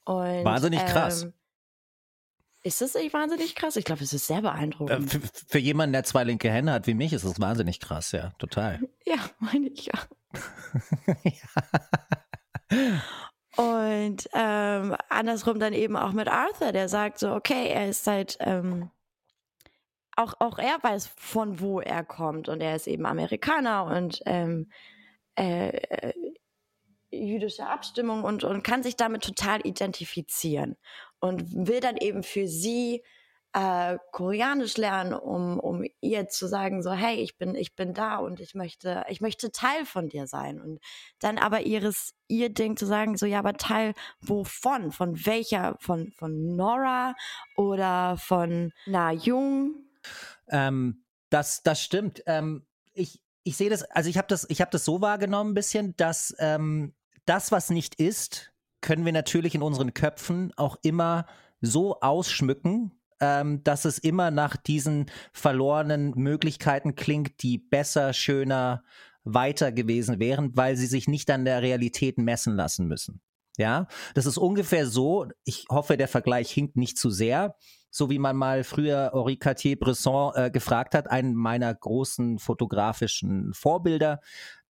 [0.04, 1.22] Und, wahnsinnig krass.
[1.22, 1.32] Ähm,
[2.62, 3.76] ist das nicht wahnsinnig krass?
[3.76, 5.14] Ich glaube, es ist sehr beeindruckend.
[5.14, 8.12] Äh, für, für, jemanden, der zwei linke Hände hat wie mich, ist es wahnsinnig krass,
[8.12, 8.80] ja, total.
[9.04, 9.98] Ja, meine ich ja.
[11.24, 11.32] ja.
[13.56, 18.36] Und ähm, andersrum dann eben auch mit Arthur, der sagt so, okay, er ist seit,
[18.40, 18.90] ähm,
[20.14, 24.70] auch, auch er weiß, von wo er kommt und er ist eben Amerikaner und ähm,
[25.36, 26.12] äh, äh
[27.10, 30.76] jüdische Abstimmung und, und kann sich damit total identifizieren
[31.20, 33.02] und will dann eben für sie
[33.54, 38.18] äh, Koreanisch lernen, um, um ihr zu sagen, so, hey, ich bin, ich bin da
[38.18, 40.60] und ich möchte, ich möchte Teil von dir sein.
[40.60, 40.80] Und
[41.18, 44.92] dann aber ihres, ihr Ding zu sagen, so, ja, aber Teil wovon?
[44.92, 45.76] Von welcher?
[45.80, 47.14] Von, von Nora
[47.56, 49.74] oder von Na Jung?
[50.48, 52.22] Ähm, das, das stimmt.
[52.26, 55.96] Ähm, ich, ich sehe das, also ich habe das, ich das so wahrgenommen ein bisschen,
[55.96, 61.26] dass ähm, das, was nicht ist, können wir natürlich in unseren Köpfen auch immer
[61.60, 68.84] so ausschmücken, ähm, dass es immer nach diesen verlorenen Möglichkeiten klingt, die besser, schöner,
[69.24, 73.20] weiter gewesen wären, weil sie sich nicht an der Realität messen lassen müssen.
[73.58, 75.26] Ja, das ist ungefähr so.
[75.44, 77.56] Ich hoffe, der Vergleich hinkt nicht zu sehr.
[77.90, 84.20] So wie man mal früher Henri Cartier-Bresson äh, gefragt hat, einen meiner großen fotografischen Vorbilder,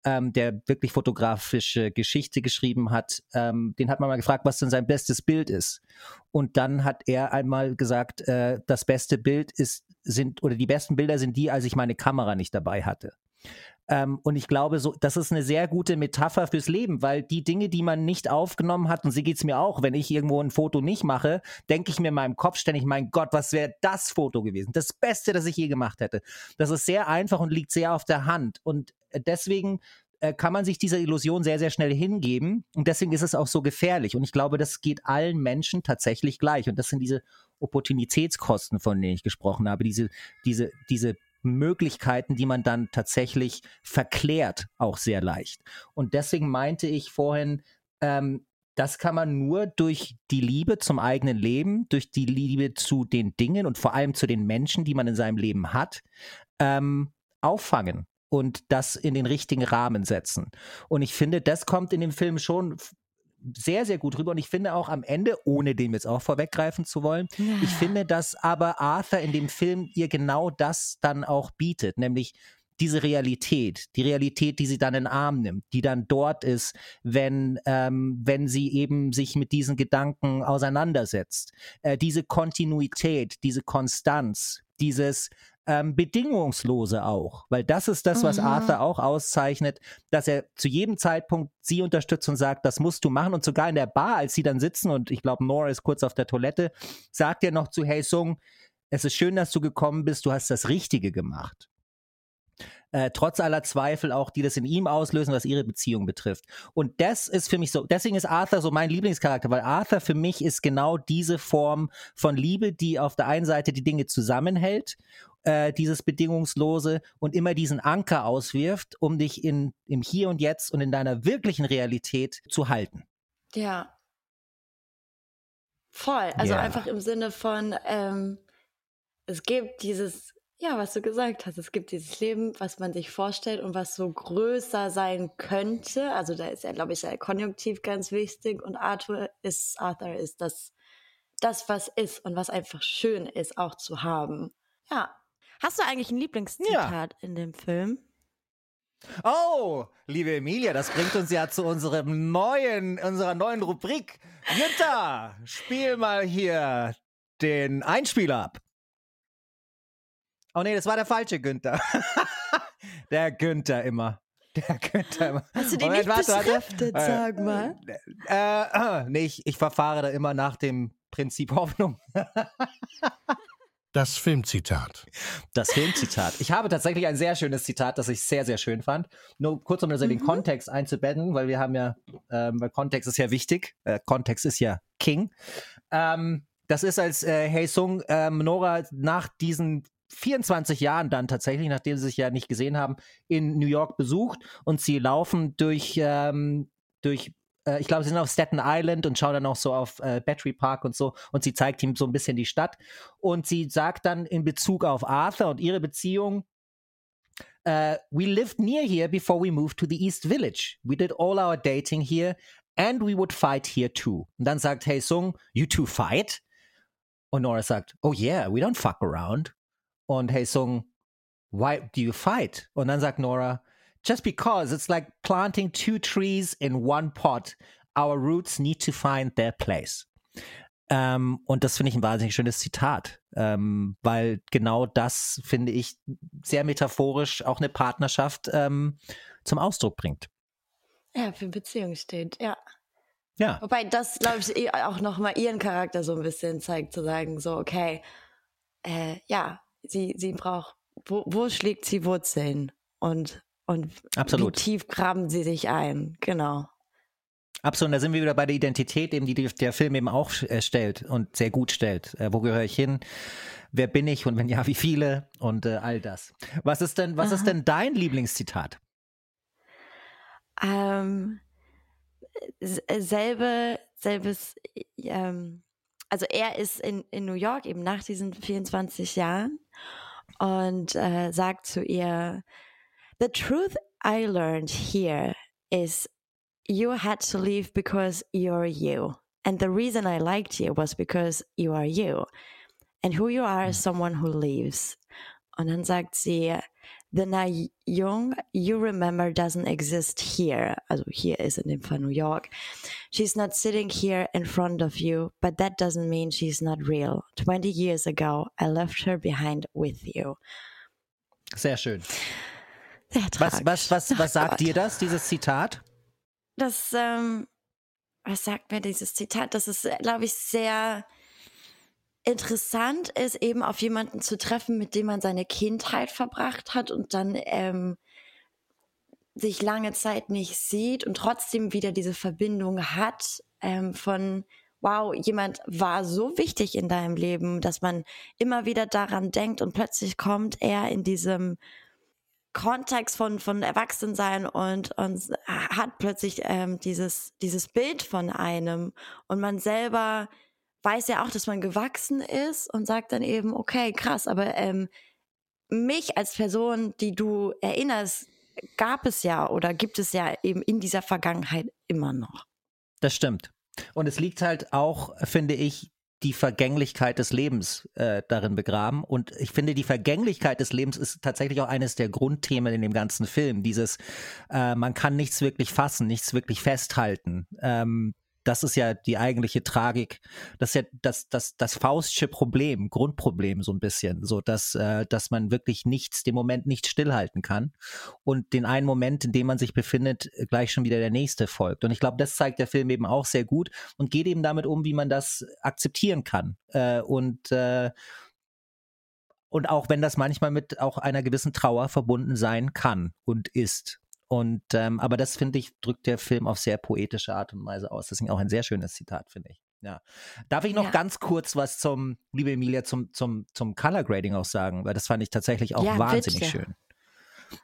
[0.07, 4.69] ähm, der wirklich fotografische Geschichte geschrieben hat, ähm, den hat man mal gefragt, was denn
[4.69, 5.81] sein bestes Bild ist.
[6.31, 10.95] Und dann hat er einmal gesagt, äh, das beste Bild ist, sind, oder die besten
[10.95, 13.11] Bilder sind die, als ich meine Kamera nicht dabei hatte.
[13.89, 17.43] Ähm, und ich glaube, so, das ist eine sehr gute Metapher fürs Leben, weil die
[17.43, 20.41] Dinge, die man nicht aufgenommen hat, und so geht es mir auch, wenn ich irgendwo
[20.41, 23.75] ein Foto nicht mache, denke ich mir in meinem Kopf ständig, mein Gott, was wäre
[23.81, 24.71] das Foto gewesen?
[24.71, 26.21] Das Beste, das ich je gemacht hätte.
[26.57, 28.59] Das ist sehr einfach und liegt sehr auf der Hand.
[28.63, 29.79] Und deswegen
[30.19, 32.63] äh, kann man sich dieser Illusion sehr, sehr schnell hingeben.
[32.73, 34.15] Und deswegen ist es auch so gefährlich.
[34.15, 36.67] Und ich glaube, das geht allen Menschen tatsächlich gleich.
[36.67, 37.21] Und das sind diese
[37.59, 40.09] Opportunitätskosten, von denen ich gesprochen habe, diese,
[40.43, 45.61] diese, diese Möglichkeiten, die man dann tatsächlich verklärt, auch sehr leicht.
[45.93, 47.61] Und deswegen meinte ich vorhin,
[48.01, 53.05] ähm, das kann man nur durch die Liebe zum eigenen Leben, durch die Liebe zu
[53.05, 56.01] den Dingen und vor allem zu den Menschen, die man in seinem Leben hat,
[56.59, 60.47] ähm, auffangen und das in den richtigen Rahmen setzen.
[60.89, 62.77] Und ich finde, das kommt in dem Film schon
[63.55, 64.31] sehr, sehr gut rüber.
[64.31, 67.45] Und ich finde auch am Ende, ohne dem jetzt auch vorweggreifen zu wollen, ja.
[67.61, 72.33] ich finde, dass aber Arthur in dem Film ihr genau das dann auch bietet, nämlich
[72.79, 76.75] diese Realität, die Realität, die sie dann in den Arm nimmt, die dann dort ist,
[77.01, 81.53] wenn, ähm, wenn sie eben sich mit diesen Gedanken auseinandersetzt.
[81.81, 85.29] Äh, diese Kontinuität, diese Konstanz, dieses
[85.67, 88.45] ähm, bedingungslose auch, weil das ist das, was mhm.
[88.45, 93.09] Arthur auch auszeichnet, dass er zu jedem Zeitpunkt sie unterstützt und sagt, das musst du
[93.09, 95.83] machen und sogar in der Bar, als sie dann sitzen und ich glaube, Nora ist
[95.83, 96.71] kurz auf der Toilette,
[97.11, 98.39] sagt er noch zu Hey Sung,
[98.89, 101.69] es ist schön, dass du gekommen bist, du hast das Richtige gemacht.
[102.93, 106.45] Äh, trotz aller Zweifel auch, die das in ihm auslösen, was ihre Beziehung betrifft.
[106.73, 110.13] Und das ist für mich so, deswegen ist Arthur so mein Lieblingscharakter, weil Arthur für
[110.13, 114.97] mich ist genau diese Form von Liebe, die auf der einen Seite die Dinge zusammenhält
[115.43, 120.71] äh, dieses Bedingungslose und immer diesen Anker auswirft, um dich in, im Hier und Jetzt
[120.71, 123.03] und in deiner wirklichen Realität zu halten.
[123.53, 123.97] Ja.
[125.89, 126.31] Voll.
[126.37, 126.61] Also yeah.
[126.61, 128.37] einfach im Sinne von, ähm,
[129.25, 133.09] es gibt dieses, ja, was du gesagt hast, es gibt dieses Leben, was man sich
[133.09, 136.11] vorstellt und was so größer sein könnte.
[136.11, 140.41] Also da ist ja, glaube ich, der Konjunktiv ganz wichtig und Arthur ist, Arthur ist
[140.41, 140.73] das,
[141.39, 144.53] das, was ist und was einfach schön ist, auch zu haben.
[144.89, 145.15] Ja,
[145.61, 147.19] Hast du eigentlich ein Lieblingszitat ja.
[147.21, 147.99] in dem Film?
[149.23, 154.19] Oh, liebe Emilia, das bringt uns ja zu unserem neuen, unserer neuen Rubrik.
[154.55, 156.95] Jutta, spiel mal hier
[157.41, 158.57] den Einspieler ab.
[160.53, 161.79] Oh nee, das war der falsche Günther.
[163.11, 164.19] der Günther immer.
[164.55, 165.45] Der Günther immer.
[165.53, 166.91] Hast du den Moment, nicht warte, warte.
[166.93, 167.79] sag mal?
[168.27, 171.99] Äh, äh, nee, ich, ich verfahre da immer nach dem Prinzip Hoffnung.
[173.93, 175.05] Das Filmzitat.
[175.53, 176.39] Das Filmzitat.
[176.39, 179.07] Ich habe tatsächlich ein sehr schönes Zitat, das ich sehr, sehr schön fand.
[179.37, 180.25] Nur kurz, um das in den mhm.
[180.25, 181.95] Kontext einzubetten, weil wir haben ja,
[182.29, 183.75] ähm, weil Kontext ist ja wichtig.
[183.85, 185.31] Äh, Kontext ist ja King.
[185.91, 191.67] Ähm, das ist, als äh, Hey Sung ähm, Nora nach diesen 24 Jahren dann tatsächlich,
[191.69, 192.97] nachdem sie sich ja nicht gesehen haben,
[193.27, 196.69] in New York besucht und sie laufen durch, ähm,
[197.01, 197.33] durch
[197.67, 200.21] äh, ich glaube, sie sind auf Staten Island und schauen dann auch so auf äh,
[200.25, 202.77] Battery Park und so und sie zeigt ihm so ein bisschen die Stadt
[203.19, 206.45] und sie sagt dann in Bezug auf Arthur und ihre Beziehung,
[207.67, 210.79] uh, we lived near here before we moved to the East Village.
[210.83, 212.35] We did all our dating here
[212.77, 214.27] and we would fight here too.
[214.37, 216.41] Und dann sagt Hey Sung, you two fight?
[217.29, 219.53] Und Nora sagt, oh yeah, we don't fuck around.
[220.05, 220.85] Und Hey Sung,
[221.51, 222.69] why do you fight?
[222.73, 223.61] Und dann sagt Nora,
[224.07, 227.55] just because it's like planting two trees in one pot.
[227.95, 230.05] Our roots need to find their place.
[230.89, 235.97] Ähm, und das finde ich ein wahnsinnig schönes Zitat, ähm, weil genau das, finde ich,
[236.43, 238.97] sehr metaphorisch auch eine Partnerschaft ähm,
[239.43, 240.29] zum Ausdruck bringt.
[241.15, 242.55] Ja, für Beziehung steht, ja.
[243.37, 243.59] Ja.
[243.61, 247.39] Wobei das, glaube ich, eh auch nochmal ihren Charakter so ein bisschen zeigt, zu sagen,
[247.39, 248.01] so, okay,
[248.83, 252.71] äh, ja, sie, sie braucht, wo, wo schlägt sie Wurzeln?
[252.99, 254.57] Und und Absolut.
[254.57, 256.67] wie tief graben sie sich ein, genau.
[257.61, 260.61] Absolut, da sind wir wieder bei der Identität, eben, die der Film eben auch äh,
[260.61, 262.13] stellt und sehr gut stellt.
[262.19, 262.99] Äh, wo gehöre ich hin?
[263.71, 265.29] Wer bin ich und wenn ja, wie viele?
[265.39, 266.33] Und äh, all das.
[266.63, 268.79] Was ist denn, was ist denn dein Lieblingszitat?
[270.63, 271.41] Ähm,
[272.61, 274.55] selbe, selbes,
[274.97, 275.63] ähm,
[276.09, 279.59] also er ist in, in New York eben nach diesen 24 Jahren
[280.39, 282.43] und äh, sagt zu ihr,
[283.19, 285.33] The truth I learned here
[285.71, 286.07] is
[286.67, 289.15] you had to leave because you're you.
[289.43, 292.25] And the reason I liked you was because you are you.
[293.01, 293.81] And who you are is mm.
[293.81, 294.97] someone who leaves.
[295.57, 296.59] Und dann sagt sie,
[297.11, 297.47] the Na
[297.85, 300.75] Jung you remember doesn't exist here.
[300.89, 302.49] Also hier ist in dem Fall New York.
[303.09, 307.23] She's not sitting here in front of you, but that doesn't mean she's not real.
[307.37, 310.35] 20 years ago, I left her behind with you.
[311.55, 312.03] Sehr schön.
[313.09, 314.59] Sehr was, was, was, was sagt Gott.
[314.59, 315.81] dir das, dieses Zitat?
[316.57, 317.47] Das, ähm,
[318.23, 319.53] was sagt mir dieses Zitat?
[319.53, 321.05] Das ist, glaube ich, sehr
[322.23, 327.13] interessant ist, eben auf jemanden zu treffen, mit dem man seine Kindheit verbracht hat und
[327.13, 327.97] dann ähm,
[329.33, 334.43] sich lange Zeit nicht sieht und trotzdem wieder diese Verbindung hat ähm, von
[334.81, 338.03] wow, jemand war so wichtig in deinem Leben, dass man
[338.37, 341.57] immer wieder daran denkt und plötzlich kommt er in diesem
[342.53, 348.93] Kontext von, von Erwachsensein und, und hat plötzlich ähm, dieses, dieses Bild von einem
[349.27, 350.29] und man selber
[350.83, 354.89] weiß ja auch, dass man gewachsen ist und sagt dann eben, okay, krass, aber ähm,
[355.69, 358.27] mich als Person, die du erinnerst,
[358.77, 362.45] gab es ja oder gibt es ja eben in dieser Vergangenheit immer noch.
[363.01, 363.51] Das stimmt.
[363.93, 365.91] Und es liegt halt auch, finde ich,
[366.23, 369.03] die Vergänglichkeit des Lebens äh, darin begraben.
[369.03, 372.93] Und ich finde, die Vergänglichkeit des Lebens ist tatsächlich auch eines der Grundthemen in dem
[372.93, 373.61] ganzen Film.
[373.61, 373.97] Dieses,
[374.49, 377.47] äh, man kann nichts wirklich fassen, nichts wirklich festhalten.
[377.61, 378.15] Ähm,
[378.47, 380.21] das ist ja die eigentliche Tragik.
[380.57, 385.05] Das ist ja das, das, das Faustsche Problem, Grundproblem so ein bisschen, so dass, äh,
[385.05, 387.73] dass man wirklich nichts, den Moment nicht stillhalten kann
[388.23, 391.83] und den einen Moment, in dem man sich befindet, gleich schon wieder der nächste folgt.
[391.83, 394.65] Und ich glaube, das zeigt der Film eben auch sehr gut und geht eben damit
[394.65, 396.55] um, wie man das akzeptieren kann.
[396.69, 397.91] Äh, und äh,
[399.49, 403.99] und auch wenn das manchmal mit auch einer gewissen Trauer verbunden sein kann und ist.
[404.29, 407.91] Und ähm, aber das finde ich drückt der Film auf sehr poetische Art und Weise
[407.91, 408.07] aus.
[408.07, 409.61] Deswegen auch ein sehr schönes Zitat finde ich.
[409.81, 410.01] Ja.
[410.49, 410.89] Darf ich noch Ja.
[410.91, 415.07] ganz kurz was zum, liebe Emilia, zum, zum, zum Color Grading auch sagen, weil das
[415.07, 416.51] fand ich tatsächlich auch Ja, wahnsinnig bitte.
[416.51, 416.75] schön.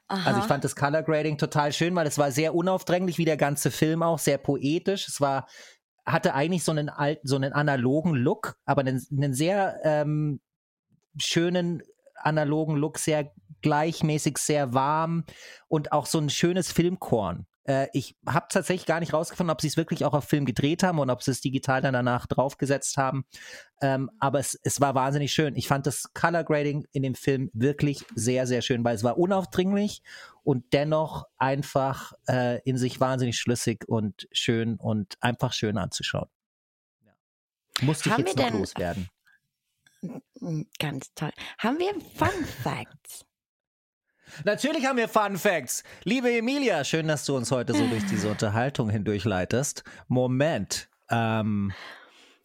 [0.08, 0.28] Aha.
[0.28, 3.36] Also ich fand das Color Grading total schön, weil es war sehr unaufdringlich, wie der
[3.36, 5.08] ganze Film auch, sehr poetisch.
[5.08, 5.47] Es war,
[6.06, 10.39] hatte eigentlich so einen alten, so einen analogen Look, aber einen, einen sehr ähm,
[11.17, 11.82] schönen
[12.15, 15.26] analogen Look, sehr gleichmäßig, sehr warm
[15.67, 17.47] und auch so ein schönes Filmkorn.
[17.65, 20.84] Äh, ich habe tatsächlich gar nicht rausgefunden, ob sie es wirklich auch auf Film gedreht
[20.84, 23.26] haben und ob sie es digital dann danach draufgesetzt haben.
[23.82, 25.56] Ähm, aber es, es war wahnsinnig schön.
[25.56, 29.17] Ich fand das Color Grading in dem Film wirklich sehr, sehr schön, weil es war
[29.17, 30.04] unaufdringlich
[30.43, 36.30] und dennoch einfach äh, in sich wahnsinnig schlüssig und schön und einfach schön anzuschauen.
[37.82, 39.10] Musste ich Haben jetzt noch loswerden.
[40.80, 41.32] Ganz toll.
[41.58, 43.26] Haben wir Fun Facts?
[44.43, 45.84] Natürlich haben wir Fun Facts.
[46.04, 49.84] Liebe Emilia, schön, dass du uns heute so durch diese Unterhaltung hindurchleitest.
[50.08, 50.89] Moment.
[51.10, 51.72] Ähm,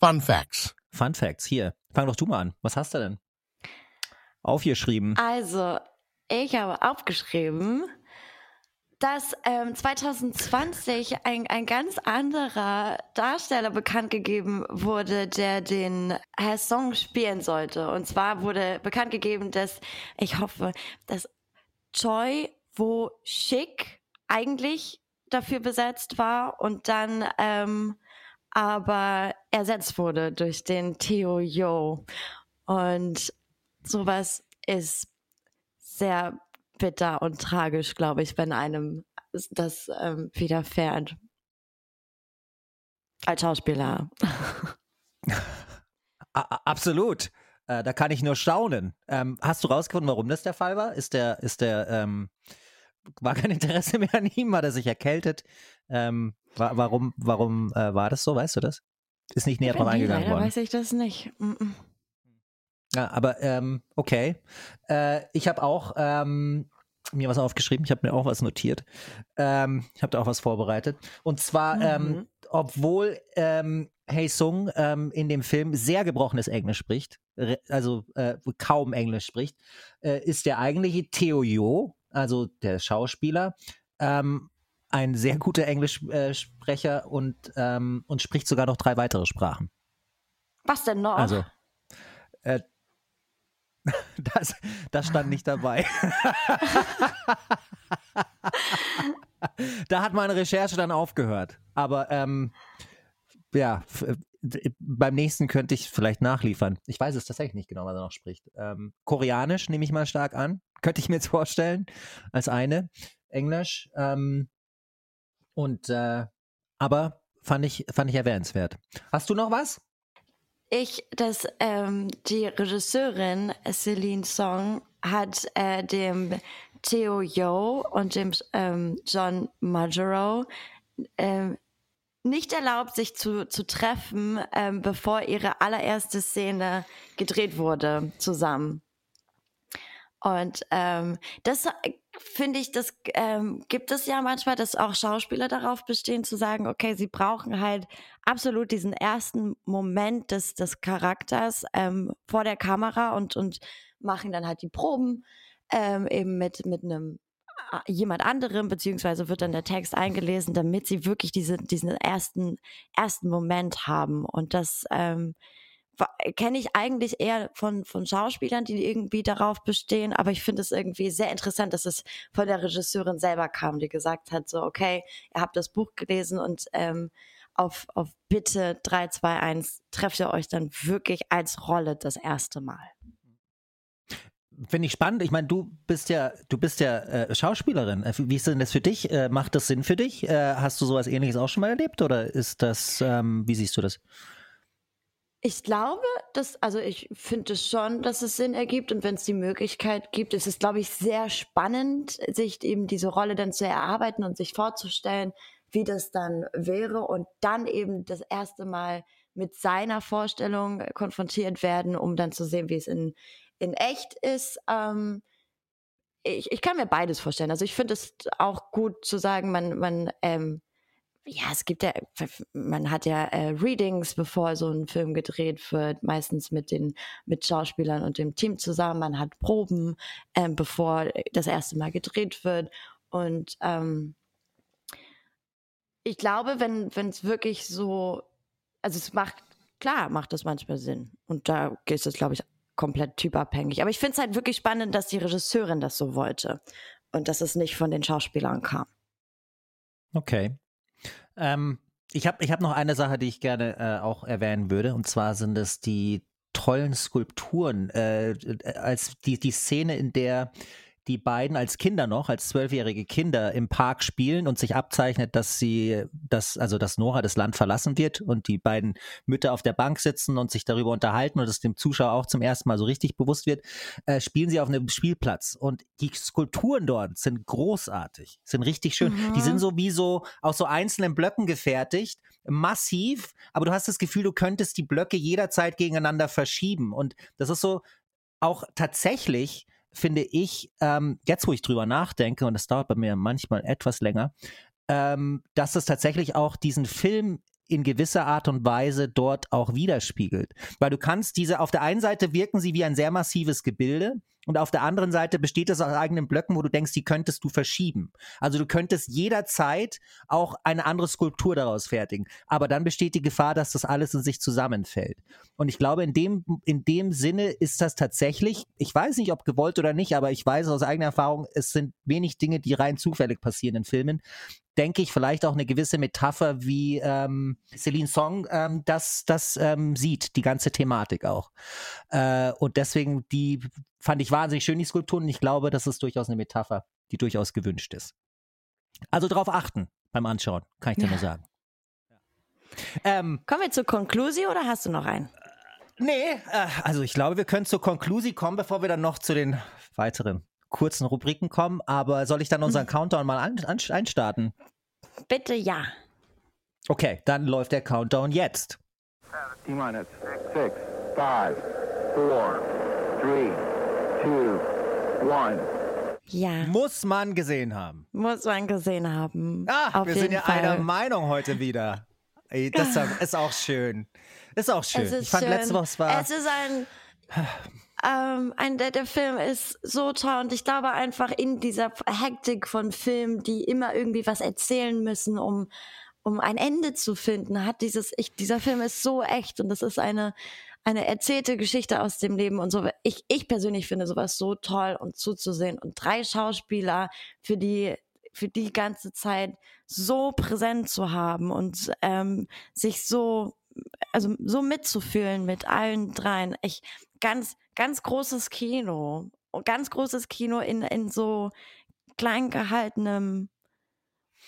[0.00, 0.74] Fun Facts.
[0.92, 1.74] Fun Facts, hier.
[1.92, 2.54] Fang doch du mal an.
[2.62, 3.18] Was hast du denn?
[4.42, 5.16] Aufgeschrieben.
[5.18, 5.78] Also,
[6.28, 7.84] ich habe aufgeschrieben,
[8.98, 16.94] dass ähm, 2020 ein, ein ganz anderer Darsteller bekannt gegeben wurde, der den äh, Song
[16.94, 17.90] spielen sollte.
[17.90, 19.80] Und zwar wurde bekannt gegeben, dass,
[20.18, 20.72] ich hoffe,
[21.06, 21.28] dass
[21.98, 27.98] Choi Wo Shik eigentlich dafür besetzt war und dann ähm,
[28.50, 32.06] aber ersetzt wurde durch den Theo Yo.
[32.66, 33.32] Und
[33.82, 35.08] sowas ist
[35.78, 36.38] sehr
[36.78, 39.04] bitter und tragisch, glaube ich, wenn einem
[39.50, 41.16] das ähm, widerfährt.
[43.26, 44.08] Als Schauspieler.
[46.32, 47.32] Absolut.
[47.68, 48.94] Äh, da kann ich nur staunen.
[49.08, 50.94] Ähm, hast du rausgefunden, warum das der Fall war?
[50.94, 52.30] Ist der, ist der, ähm,
[53.20, 54.54] war kein Interesse mehr an ihm?
[54.56, 55.44] Hat er sich erkältet?
[55.88, 58.34] Ähm, wa warum, warum äh, war das so?
[58.34, 58.82] Weißt du das?
[59.34, 60.44] Ist nicht näher drauf eingegangen leider worden.
[60.46, 61.32] weiß ich das nicht.
[61.38, 61.70] Mm -mm.
[62.94, 64.36] Ja, aber ähm, okay.
[64.88, 66.70] Äh, ich habe auch ähm,
[67.12, 67.84] mir was aufgeschrieben.
[67.84, 68.84] Ich habe mir auch was notiert.
[69.36, 70.96] Ähm, ich habe da auch was vorbereitet.
[71.22, 71.82] Und zwar, Mhm.
[71.82, 77.18] ähm, obwohl ähm, Hey Sung ähm, in dem Film sehr gebrochenes Englisch spricht,
[77.68, 79.56] also äh, kaum Englisch spricht,
[80.00, 83.54] äh, ist der eigentliche Theo Yo, also der Schauspieler,
[83.98, 84.50] ähm,
[84.90, 89.70] ein sehr guter Englischsprecher äh, und, ähm, und spricht sogar noch drei weitere Sprachen.
[90.64, 91.16] Was denn noch?
[91.16, 91.44] Also,
[92.42, 92.60] äh,
[94.34, 94.54] das,
[94.90, 95.84] das stand nicht dabei.
[99.88, 101.58] da hat meine Recherche dann aufgehört.
[101.74, 102.52] Aber ähm,
[103.58, 106.78] ja, äh, d- beim nächsten könnte ich vielleicht nachliefern.
[106.86, 108.50] Ich weiß es tatsächlich nicht genau, was er noch spricht.
[108.56, 110.60] Ähm, Koreanisch nehme ich mal stark an.
[110.82, 111.86] Könnte ich mir jetzt vorstellen,
[112.32, 112.88] als eine.
[113.30, 113.88] Englisch.
[113.96, 114.48] Ähm,
[115.54, 116.26] und äh,
[116.78, 118.78] aber fand ich, fand ich erwähnenswert.
[119.10, 119.80] Hast du noch was?
[120.70, 126.34] Ich, dass ähm, die Regisseurin Celine Song hat äh, dem
[126.82, 130.44] Theo Yo und dem ähm, John Majoro
[131.16, 131.56] ähm,
[132.28, 136.84] nicht erlaubt, sich zu, zu treffen, ähm, bevor ihre allererste Szene
[137.16, 138.82] gedreht wurde zusammen.
[140.20, 145.46] Und ähm, das äh, finde ich, das ähm, gibt es ja manchmal, dass auch Schauspieler
[145.46, 147.86] darauf bestehen, zu sagen, okay, sie brauchen halt
[148.24, 153.58] absolut diesen ersten Moment des, des Charakters ähm, vor der Kamera und, und
[154.00, 155.24] machen dann halt die Proben
[155.70, 157.20] ähm, eben mit, mit einem
[157.86, 162.56] jemand anderem, beziehungsweise wird dann der Text eingelesen, damit sie wirklich diese, diesen ersten,
[162.96, 164.24] ersten Moment haben.
[164.24, 165.34] Und das ähm,
[166.36, 170.70] kenne ich eigentlich eher von, von Schauspielern, die irgendwie darauf bestehen, aber ich finde es
[170.70, 175.02] irgendwie sehr interessant, dass es von der Regisseurin selber kam, die gesagt hat, so, okay,
[175.34, 177.10] ihr habt das Buch gelesen und ähm,
[177.54, 182.60] auf, auf Bitte 3, 2, 1 trefft ihr euch dann wirklich als Rolle das erste
[182.60, 182.78] Mal
[184.66, 185.22] finde ich spannend.
[185.22, 188.02] Ich meine, du bist ja, du bist ja äh, Schauspielerin.
[188.02, 189.10] Äh, wie ist denn das für dich?
[189.10, 190.28] Äh, macht das Sinn für dich?
[190.28, 193.76] Äh, hast du sowas ähnliches auch schon mal erlebt oder ist das, ähm, wie siehst
[193.76, 194.00] du das?
[195.40, 196.02] Ich glaube,
[196.32, 200.10] dass, also ich finde es schon, dass es Sinn ergibt und wenn es die Möglichkeit
[200.10, 204.36] gibt, ist es, glaube ich, sehr spannend, sich eben diese Rolle dann zu erarbeiten und
[204.36, 205.32] sich vorzustellen,
[205.70, 209.04] wie das dann wäre und dann eben das erste Mal
[209.34, 213.14] mit seiner Vorstellung konfrontiert werden, um dann zu sehen, wie es in,
[213.58, 214.58] in echt ist.
[214.68, 215.22] Ähm,
[216.22, 217.50] ich, ich kann mir beides vorstellen.
[217.50, 220.60] Also ich finde es auch gut zu sagen, man, man, ähm,
[221.24, 221.92] ja, es gibt ja,
[222.52, 226.94] man hat ja äh, Readings, bevor so ein Film gedreht wird, meistens mit den
[227.26, 229.00] mit Schauspielern und dem Team zusammen.
[229.00, 229.96] Man hat Proben,
[230.34, 232.70] ähm, bevor das erste Mal gedreht wird.
[233.10, 234.14] Und ähm,
[236.04, 238.22] ich glaube, wenn wenn es wirklich so,
[238.82, 239.36] also es macht
[239.80, 241.12] klar, macht das manchmal Sinn.
[241.26, 242.42] Und da geht es, glaube ich,
[242.78, 243.82] komplett typabhängig.
[243.82, 246.62] Aber ich finde es halt wirklich spannend, dass die Regisseurin das so wollte
[247.12, 248.86] und dass es nicht von den Schauspielern kam.
[250.14, 250.56] Okay.
[251.36, 251.80] Ähm,
[252.12, 255.06] ich habe ich hab noch eine Sache, die ich gerne äh, auch erwähnen würde, und
[255.06, 258.34] zwar sind es die tollen Skulpturen, äh,
[258.76, 260.52] als die, die Szene, in der
[261.08, 265.58] die beiden als Kinder noch, als zwölfjährige Kinder im Park spielen und sich abzeichnet, dass
[265.58, 268.94] sie, dass, also dass Nora das Land verlassen wird und die beiden
[269.24, 272.42] Mütter auf der Bank sitzen und sich darüber unterhalten und es dem Zuschauer auch zum
[272.42, 273.64] ersten Mal so richtig bewusst wird,
[274.04, 275.56] äh, spielen sie auf einem Spielplatz.
[275.58, 279.14] Und die Skulpturen dort sind großartig, sind richtig schön.
[279.14, 279.32] Mhm.
[279.32, 283.98] Die sind so wie so aus so einzelnen Blöcken gefertigt, massiv, aber du hast das
[283.98, 286.92] Gefühl, du könntest die Blöcke jederzeit gegeneinander verschieben.
[286.92, 287.80] Und das ist so
[288.40, 289.66] auch tatsächlich
[289.98, 294.00] finde ich, ähm, jetzt wo ich drüber nachdenke, und das dauert bei mir manchmal etwas
[294.00, 294.32] länger,
[294.88, 300.54] ähm, dass es tatsächlich auch diesen Film in gewisser Art und Weise dort auch widerspiegelt.
[300.78, 304.14] Weil du kannst diese, auf der einen Seite wirken sie wie ein sehr massives Gebilde,
[304.46, 307.44] und auf der anderen Seite besteht es aus eigenen Blöcken, wo du denkst, die könntest
[307.44, 308.12] du verschieben.
[308.40, 312.26] Also du könntest jederzeit auch eine andere Skulptur daraus fertigen.
[312.46, 315.18] Aber dann besteht die Gefahr, dass das alles in sich zusammenfällt.
[315.56, 319.44] Und ich glaube, in dem, in dem Sinne ist das tatsächlich, ich weiß nicht, ob
[319.44, 322.96] gewollt oder nicht, aber ich weiß aus eigener Erfahrung, es sind wenig Dinge, die rein
[322.96, 324.22] zufällig passieren in Filmen
[324.78, 329.96] denke ich, vielleicht auch eine gewisse Metapher, wie ähm, Celine Song ähm, das, das ähm,
[329.96, 331.50] sieht, die ganze Thematik auch.
[332.10, 333.60] Äh, und deswegen, die
[333.98, 335.24] fand ich wahnsinnig schön, die Skulpturen.
[335.24, 338.14] Und ich glaube, das ist durchaus eine Metapher, die durchaus gewünscht ist.
[339.10, 341.10] Also darauf achten beim Anschauen, kann ich dir ja.
[341.10, 341.44] nur sagen.
[343.04, 345.28] Ähm, Kommen wir zur Konklusion oder hast du noch einen?
[345.98, 349.34] Nee, äh, also ich glaube, wir können zur Konklusion kommen, bevor wir dann noch zu
[349.34, 349.60] den
[349.96, 351.80] weiteren kurzen Rubriken kommen.
[351.86, 352.90] Aber soll ich dann unseren mhm.
[352.90, 354.52] Countdown mal an, an, einstarten?
[355.28, 355.84] Bitte ja.
[356.88, 358.78] Okay, dann läuft der Countdown jetzt.
[359.66, 360.06] T-minus
[360.54, 360.72] 6, 5,
[362.14, 362.60] 4,
[363.22, 363.77] 3,
[364.22, 365.60] 2, 1.
[366.26, 366.66] Ja.
[366.66, 368.06] Muss man gesehen haben.
[368.12, 369.66] Muss man gesehen haben.
[369.68, 370.58] Ah, Auf wir sind ja Fall.
[370.58, 372.06] einer Meinung heute wieder.
[372.50, 374.06] Ey, das ist auch schön.
[374.54, 375.02] Ist auch schön.
[375.02, 375.52] Ist ich fand schön.
[375.52, 376.20] letzte Woche es war.
[376.20, 376.86] Es ist ein
[378.04, 382.66] ähm, ein, der, der Film ist so toll und ich glaube einfach in dieser Hektik
[382.66, 385.68] von Filmen, die immer irgendwie was erzählen müssen, um,
[386.22, 389.82] um ein Ende zu finden, hat dieses, ich, dieser Film ist so echt und das
[389.82, 390.34] ist eine,
[390.84, 392.88] eine erzählte Geschichte aus dem Leben und so.
[393.02, 397.10] Ich, ich persönlich finde sowas so toll und zuzusehen und drei Schauspieler
[397.42, 397.96] für die
[398.32, 399.56] für die ganze Zeit
[399.86, 403.54] so präsent zu haben und ähm, sich so
[404.12, 406.56] also so mitzufühlen mit allen dreien.
[406.62, 406.82] Ich
[407.20, 409.30] ganz ganz großes Kino.
[409.64, 411.50] Ganz großes Kino in, in so
[412.18, 413.48] klein gehaltenem,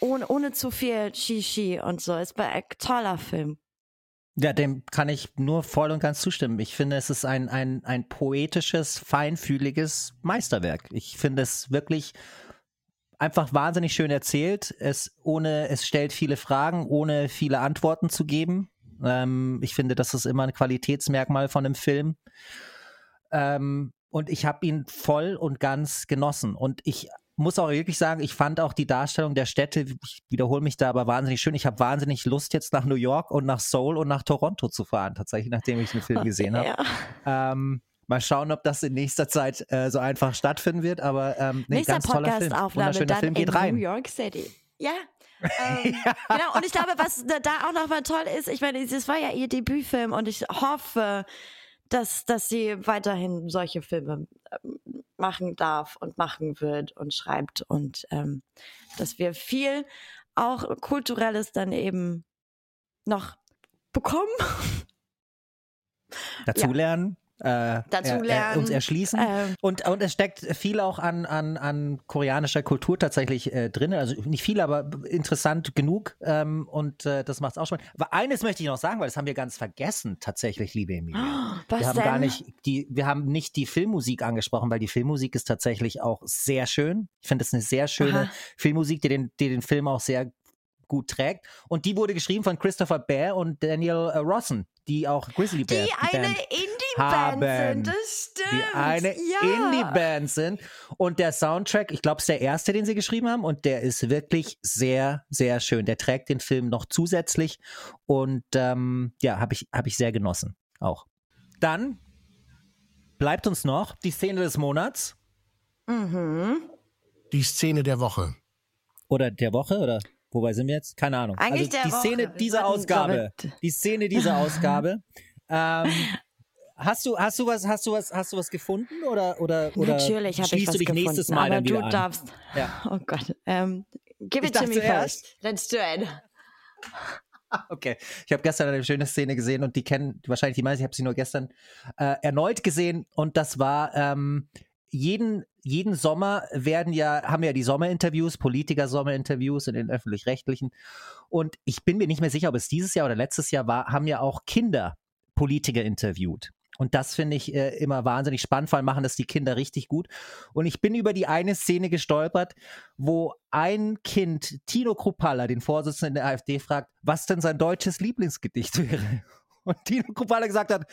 [0.01, 2.17] ohne, ohne zu viel Shishi und so.
[2.17, 3.59] Ist ein toller Film.
[4.37, 6.59] Ja, dem kann ich nur voll und ganz zustimmen.
[6.61, 10.89] Ich finde, es ist ein, ein, ein poetisches, feinfühliges Meisterwerk.
[10.93, 12.15] Ich finde es wirklich
[13.19, 14.75] einfach wahnsinnig schön erzählt.
[14.79, 18.71] Es ohne, es stellt viele Fragen, ohne viele Antworten zu geben.
[19.05, 22.17] Ähm, ich finde, das ist immer ein Qualitätsmerkmal von einem Film.
[23.31, 26.55] Ähm, und ich habe ihn voll und ganz genossen.
[26.55, 27.09] Und ich
[27.41, 30.89] muss auch wirklich sagen, ich fand auch die Darstellung der Städte, ich wiederhole mich da
[30.89, 31.55] aber wahnsinnig schön.
[31.55, 34.85] Ich habe wahnsinnig Lust, jetzt nach New York und nach Seoul und nach Toronto zu
[34.85, 36.75] fahren, tatsächlich, nachdem ich den Film gesehen habe.
[37.27, 37.53] Ja.
[37.53, 41.01] Ähm, mal schauen, ob das in nächster Zeit äh, so einfach stattfinden wird.
[41.01, 42.53] Aber ähm, nee, Nächster ganz toller Film.
[42.53, 43.75] Wunderschöner dann Film geht in rein.
[43.75, 44.51] New York City.
[44.79, 44.93] Ja.
[45.43, 46.15] ähm, ja.
[46.29, 49.31] Genau, und ich glaube, was da auch nochmal toll ist, ich meine, das war ja
[49.31, 51.25] ihr Debütfilm und ich hoffe,
[51.91, 54.81] dass, dass sie weiterhin solche Filme ähm,
[55.17, 58.43] machen darf und machen wird und schreibt und ähm,
[58.97, 59.85] dass wir viel
[60.35, 62.25] auch kulturelles dann eben
[63.05, 63.37] noch
[63.93, 64.31] bekommen.
[66.47, 67.17] Dazulernen.
[67.21, 68.57] Ja äh, dazu lernen.
[68.57, 69.21] Äh, uns erschließen.
[69.21, 69.55] Ähm.
[69.61, 73.93] Und, und es steckt viel auch an, an, an koreanischer Kultur tatsächlich äh, drin.
[73.93, 76.17] Also nicht viel, aber interessant genug.
[76.21, 77.79] Ähm, und äh, das macht es auch schon.
[77.95, 81.21] Aber eines möchte ich noch sagen, weil das haben wir ganz vergessen, tatsächlich, liebe Emilie.
[81.21, 82.05] Oh, wir haben denn?
[82.05, 86.23] gar nicht die, wir haben nicht die Filmmusik angesprochen, weil die Filmmusik ist tatsächlich auch
[86.25, 87.09] sehr schön.
[87.21, 88.31] Ich finde es eine sehr schöne Aha.
[88.57, 90.33] Filmmusik, die den, die den Film auch sehr
[90.91, 91.47] gut trägt.
[91.69, 95.87] Und die wurde geschrieben von Christopher Bear und Daniel äh, Rossen, die auch Grizzly Bear
[95.87, 96.35] Die eine
[96.97, 98.63] Indie-Band sind, das stimmt.
[98.73, 99.67] Die eine ja.
[99.67, 100.61] Indie-Band sind.
[100.97, 103.45] Und der Soundtrack, ich glaube, es ist der erste, den sie geschrieben haben.
[103.45, 105.87] Und der ist wirklich sehr, sehr schön.
[105.87, 107.59] Der trägt den Film noch zusätzlich.
[108.07, 110.57] Und ähm, ja, habe ich, hab ich sehr genossen.
[110.81, 111.07] Auch.
[111.61, 111.99] Dann
[113.19, 115.17] bleibt uns noch die Szene des Monats.
[115.87, 116.71] Mhm.
[117.33, 118.35] Die Szene der Woche.
[119.09, 119.99] Oder der Woche, oder?
[120.33, 120.97] Wobei sind wir jetzt?
[120.97, 121.37] Keine Ahnung.
[121.39, 122.01] Eigentlich also die Woche.
[122.01, 123.33] Szene dieser Ausgabe.
[123.63, 125.03] Die Szene dieser Ausgabe.
[125.49, 125.91] Ähm,
[126.81, 129.95] hast du, hast du was, hast du was, hast du was gefunden oder oder oder
[129.95, 132.25] Natürlich habe ich was du dich gefunden, nächstes Mal aber du darfst.
[132.55, 132.83] Ja.
[132.91, 133.35] Oh Gott.
[133.47, 133.85] Um,
[134.21, 135.27] give it to me zuerst.
[135.27, 135.37] first.
[135.43, 136.09] Let's do it.
[137.69, 140.83] Okay, ich habe gestern eine schöne Szene gesehen und die kennen wahrscheinlich die meisten.
[140.83, 141.49] Ich habe sie nur gestern
[141.97, 144.49] äh, erneut gesehen und das war ähm,
[144.91, 150.71] jeden, jeden Sommer werden ja, haben ja die Sommerinterviews, Politiker-Sommerinterviews in den öffentlich-rechtlichen.
[151.29, 153.87] Und ich bin mir nicht mehr sicher, ob es dieses Jahr oder letztes Jahr war,
[153.87, 154.97] haben ja auch Kinder
[155.35, 156.51] Politiker interviewt.
[156.81, 159.87] Und das finde ich äh, immer wahnsinnig spannend, vor allem machen das die Kinder richtig
[159.87, 160.09] gut.
[160.55, 162.55] Und ich bin über die eine Szene gestolpert,
[162.97, 168.91] wo ein Kind, Tino Krupalla, den Vorsitzenden der AfD, fragt, was denn sein deutsches Lieblingsgedicht
[168.91, 169.23] wäre.
[169.65, 170.91] Und Tino Krupalla gesagt hat,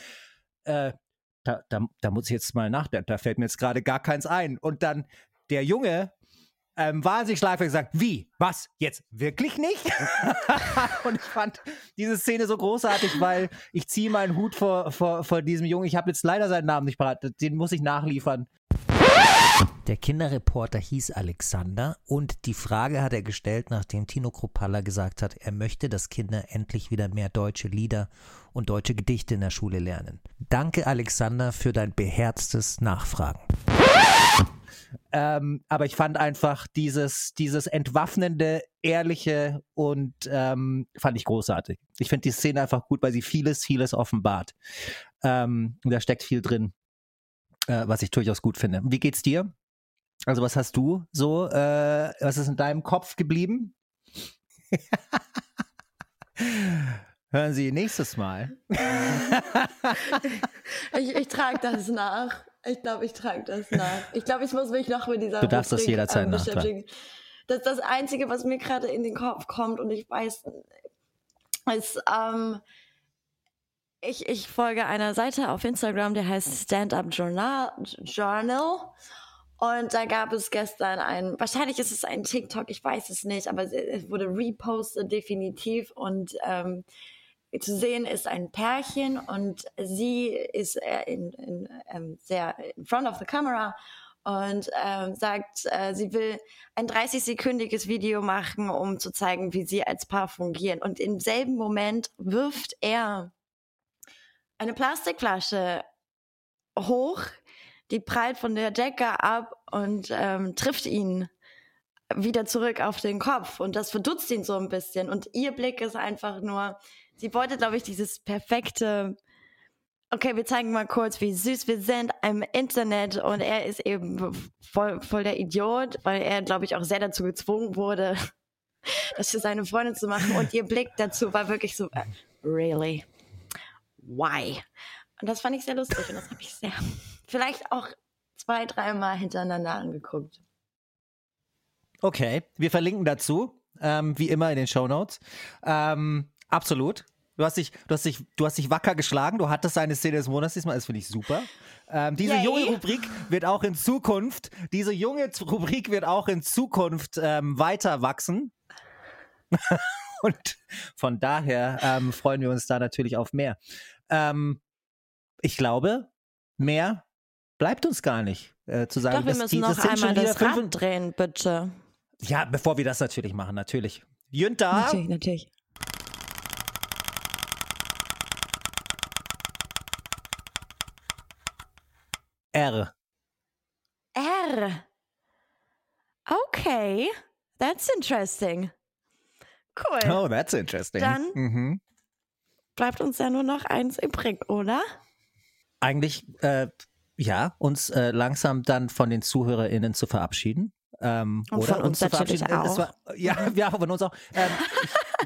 [0.65, 0.91] äh,
[1.45, 4.25] da, da, da muss ich jetzt mal nachdenken, da fällt mir jetzt gerade gar keins
[4.25, 4.57] ein.
[4.57, 5.05] Und dann
[5.49, 6.11] der Junge
[6.78, 8.30] ähm, wahnsinnig schlafend gesagt, wie?
[8.38, 8.69] Was?
[8.78, 9.84] Jetzt wirklich nicht?
[11.03, 11.61] und ich fand
[11.97, 15.86] diese Szene so großartig, weil ich ziehe meinen Hut vor, vor, vor diesem Jungen.
[15.86, 18.47] Ich habe jetzt leider seinen Namen nicht parat, den muss ich nachliefern.
[19.88, 25.38] Der Kinderreporter hieß Alexander und die Frage hat er gestellt, nachdem Tino Kropalla gesagt hat,
[25.38, 28.09] er möchte, dass Kinder endlich wieder mehr deutsche Lieder
[28.53, 30.19] und deutsche Gedichte in der Schule lernen.
[30.49, 33.39] Danke, Alexander, für dein beherztes Nachfragen.
[35.11, 41.80] Ähm, aber ich fand einfach dieses, dieses entwaffnende, ehrliche und ähm, fand ich großartig.
[41.99, 44.51] Ich finde die Szene einfach gut, weil sie vieles, vieles offenbart.
[45.24, 46.74] Ähm, da steckt viel drin,
[47.68, 48.82] äh, was ich durchaus gut finde.
[48.84, 49.51] Wie geht's dir?
[50.26, 53.76] Also was hast du so, äh, was ist in deinem Kopf geblieben?
[57.30, 58.57] Hören Sie nächstes Mal.
[60.97, 62.47] ich, ich trage das nach.
[62.68, 64.13] Ich glaube, ich trage das nach.
[64.13, 66.86] Ich glaube, ich muss mich noch mit dieser Du darfst Rubrik, das jederzeit ähm, beschäftigen.
[67.47, 70.43] Das ist das Einzige, was mir gerade in den Kopf kommt und ich weiß,
[71.76, 72.59] ist, ähm,
[74.01, 78.91] ich, ich folge einer Seite auf Instagram, der heißt Stand Up Journal, Journal.
[79.59, 83.47] Und da gab es gestern ein, wahrscheinlich ist es ein TikTok, ich weiß es nicht,
[83.47, 86.84] aber es wurde repostet definitiv und ähm,
[87.60, 93.08] zu sehen ist ein Pärchen und sie ist äh, in, in, ähm, sehr in front
[93.08, 93.76] of the camera
[94.24, 96.38] und ähm, sagt, äh, sie will
[96.76, 100.82] ein 30-sekündiges Video machen, um zu zeigen, wie sie als Paar fungieren.
[100.82, 103.32] Und im selben Moment wirft er
[104.58, 105.86] eine Plastikflasche
[106.78, 107.22] hoch,
[107.89, 111.30] die prallt von der Decke ab und ähm, trifft ihn
[112.14, 113.62] wieder zurück auf den Kopf.
[113.62, 115.10] Und das verdutzt ihn so ein bisschen.
[115.10, 116.78] Und ihr Blick ist einfach nur,
[117.18, 119.18] sie wollte, glaube ich, dieses perfekte,
[120.11, 124.34] okay, wir zeigen mal kurz, wie süß wir sind im Internet und er ist eben
[124.61, 128.15] voll, voll der Idiot, weil er, glaube ich, auch sehr dazu gezwungen wurde,
[129.18, 132.03] das für seine Freundin zu machen und ihr Blick dazu war wirklich so, uh,
[132.43, 133.03] really?
[133.97, 134.63] Why?
[135.22, 136.72] Und das fand ich sehr lustig und das habe ich sehr,
[137.28, 137.89] vielleicht auch
[138.38, 140.39] zwei, dreimal hintereinander angeguckt.
[141.99, 145.20] Okay, wir verlinken dazu, ähm, wie immer in den Show Notes.
[145.65, 147.06] Ähm, Absolut.
[147.36, 149.38] Du hast dich, du hast dich, du hast dich wacker geschlagen.
[149.38, 150.76] Du hattest eine Szene des Monats diesmal.
[150.76, 151.43] Das finde ich super.
[151.89, 152.43] Ähm, diese Yay.
[152.43, 158.02] junge Rubrik wird auch in Zukunft, diese junge Rubrik wird auch in Zukunft ähm, weiter
[158.02, 158.52] wachsen.
[160.24, 160.58] Und
[160.95, 163.58] von daher ähm, freuen wir uns da natürlich auf mehr.
[164.10, 164.60] Ähm,
[165.41, 166.10] ich glaube,
[166.58, 167.06] mehr
[167.60, 169.18] bleibt uns gar nicht äh, zu sagen.
[169.18, 171.70] Doch, wir müssen die- noch einmal das Rad drehen, bitte.
[172.20, 174.04] Ja, bevor wir das natürlich machen, natürlich.
[174.30, 175.52] Jünter, Natürlich, natürlich.
[182.58, 182.93] R.
[184.16, 184.84] R.
[186.47, 187.08] Okay,
[187.60, 188.72] that's interesting.
[189.76, 189.99] Cool.
[190.12, 191.01] Oh, that's interesting.
[191.01, 191.82] Dann- Mhm.
[192.76, 194.82] Bleibt uns ja nur noch eins übrig, oder?
[195.80, 196.68] Eigentlich, äh,
[197.16, 200.74] ja, uns äh, langsam dann von den ZuhörerInnen zu verabschieden.
[200.99, 202.66] Ähm, Und oder von uns zu natürlich verabschieden.
[202.66, 202.78] Äh, auch.
[202.80, 204.14] war, ja, ja, von uns auch.
[204.34, 204.49] Ähm,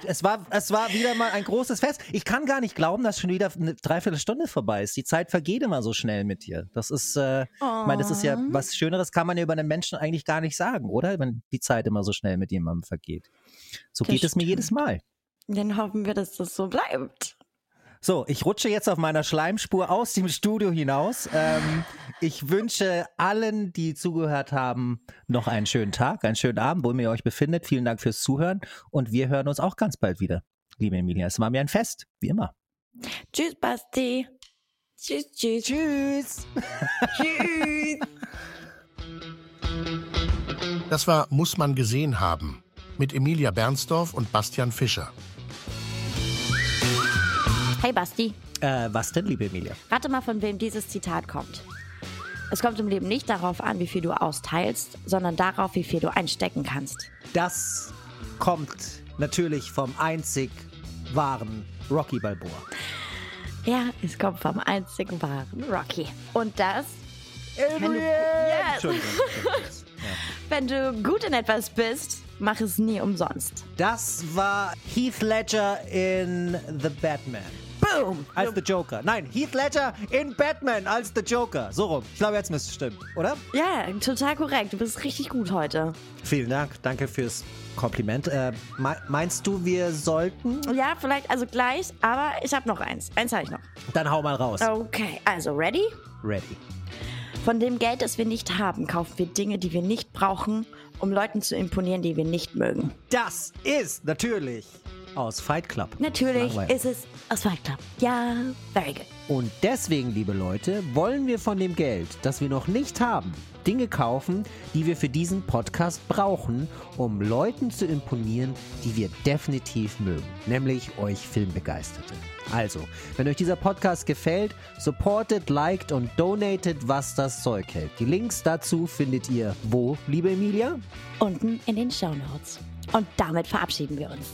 [0.05, 2.01] es, war, es war wieder mal ein großes Fest.
[2.11, 4.95] Ich kann gar nicht glauben, dass schon wieder eine Dreiviertelstunde vorbei ist.
[4.97, 6.69] Die Zeit vergeht immer so schnell mit dir.
[6.73, 8.43] Das ist, äh, ich meine, das ist ja Oh.
[8.51, 11.19] was Schöneres, kann man ja über einen Menschen eigentlich gar nicht sagen, oder?
[11.19, 13.29] Wenn die Zeit immer so schnell mit jemandem vergeht.
[13.91, 14.49] So Das geht es mir stimmt.
[14.49, 15.01] jedes Mal.
[15.47, 17.37] Dann hoffen wir, dass das so bleibt.
[18.03, 21.29] So, ich rutsche jetzt auf meiner Schleimspur aus dem Studio hinaus.
[21.31, 21.85] Ähm,
[22.19, 27.03] ich wünsche allen, die zugehört haben, noch einen schönen Tag, einen schönen Abend, wo immer
[27.03, 27.67] ihr euch befindet.
[27.67, 30.41] Vielen Dank fürs Zuhören und wir hören uns auch ganz bald wieder,
[30.79, 31.27] liebe Emilia.
[31.27, 32.55] Es war mir ein Fest, wie immer.
[33.33, 34.27] Tschüss, Basti.
[34.97, 35.63] Tschüss, tschüss.
[35.63, 36.47] Tschüss.
[37.17, 37.99] Tschüss.
[40.89, 42.63] Das war Muss man gesehen haben
[42.97, 45.11] mit Emilia Bernsdorf und Bastian Fischer.
[47.81, 48.35] Hey, Basti.
[48.59, 49.73] Äh, was denn, liebe Emilia?
[49.89, 51.63] Rate mal, von wem dieses Zitat kommt.
[52.51, 55.99] Es kommt im Leben nicht darauf an, wie viel du austeilst, sondern darauf, wie viel
[55.99, 57.09] du einstecken kannst.
[57.33, 57.91] Das
[58.37, 60.51] kommt natürlich vom einzig
[61.15, 62.51] wahren Rocky Balboa.
[63.65, 66.05] Ja, es kommt vom einzigen wahren Rocky.
[66.33, 66.85] Und das,
[67.57, 67.95] Adrian!
[67.95, 68.03] Yes.
[68.73, 69.09] Entschuldigung.
[70.49, 73.63] wenn du gut in etwas bist, mach es nie umsonst.
[73.77, 77.70] Das war Heath Ledger in The Batman.
[77.99, 78.25] Boom!
[78.35, 79.01] Als The Joker.
[79.03, 81.69] Nein, Heath Ledger in Batman als The Joker.
[81.71, 82.03] So rum.
[82.13, 83.35] Ich glaube, jetzt müsste es stimmen, oder?
[83.53, 84.73] Ja, total korrekt.
[84.73, 85.93] Du bist richtig gut heute.
[86.23, 86.81] Vielen Dank.
[86.81, 87.43] Danke fürs
[87.75, 88.27] Kompliment.
[88.27, 90.61] Äh, me- meinst du, wir sollten?
[90.73, 93.09] Ja, vielleicht also gleich, aber ich habe noch eins.
[93.15, 93.59] Eins habe ich noch.
[93.93, 94.61] Dann hau mal raus.
[94.61, 95.83] Okay, also ready?
[96.23, 96.57] Ready.
[97.45, 100.65] Von dem Geld, das wir nicht haben, kaufen wir Dinge, die wir nicht brauchen,
[100.99, 102.91] um Leuten zu imponieren, die wir nicht mögen.
[103.09, 104.67] Das ist natürlich
[105.15, 105.89] aus Fight Club.
[105.99, 106.75] Natürlich Langweilig.
[106.75, 106.97] ist es
[107.29, 107.77] aus Fight Club.
[107.99, 108.35] Ja,
[108.73, 109.05] very good.
[109.27, 113.33] Und deswegen, liebe Leute, wollen wir von dem Geld, das wir noch nicht haben,
[113.65, 114.43] Dinge kaufen,
[114.73, 118.53] die wir für diesen Podcast brauchen, um Leuten zu imponieren,
[118.83, 122.13] die wir definitiv mögen, nämlich euch Filmbegeisterte.
[122.51, 122.79] Also,
[123.17, 127.91] wenn euch dieser Podcast gefällt, supportet, liked und donatet, was das Zeug hält.
[127.99, 130.77] Die Links dazu findet ihr wo, liebe Emilia?
[131.19, 132.59] Unten in den Show Notes.
[132.93, 134.33] Und damit verabschieden wir uns.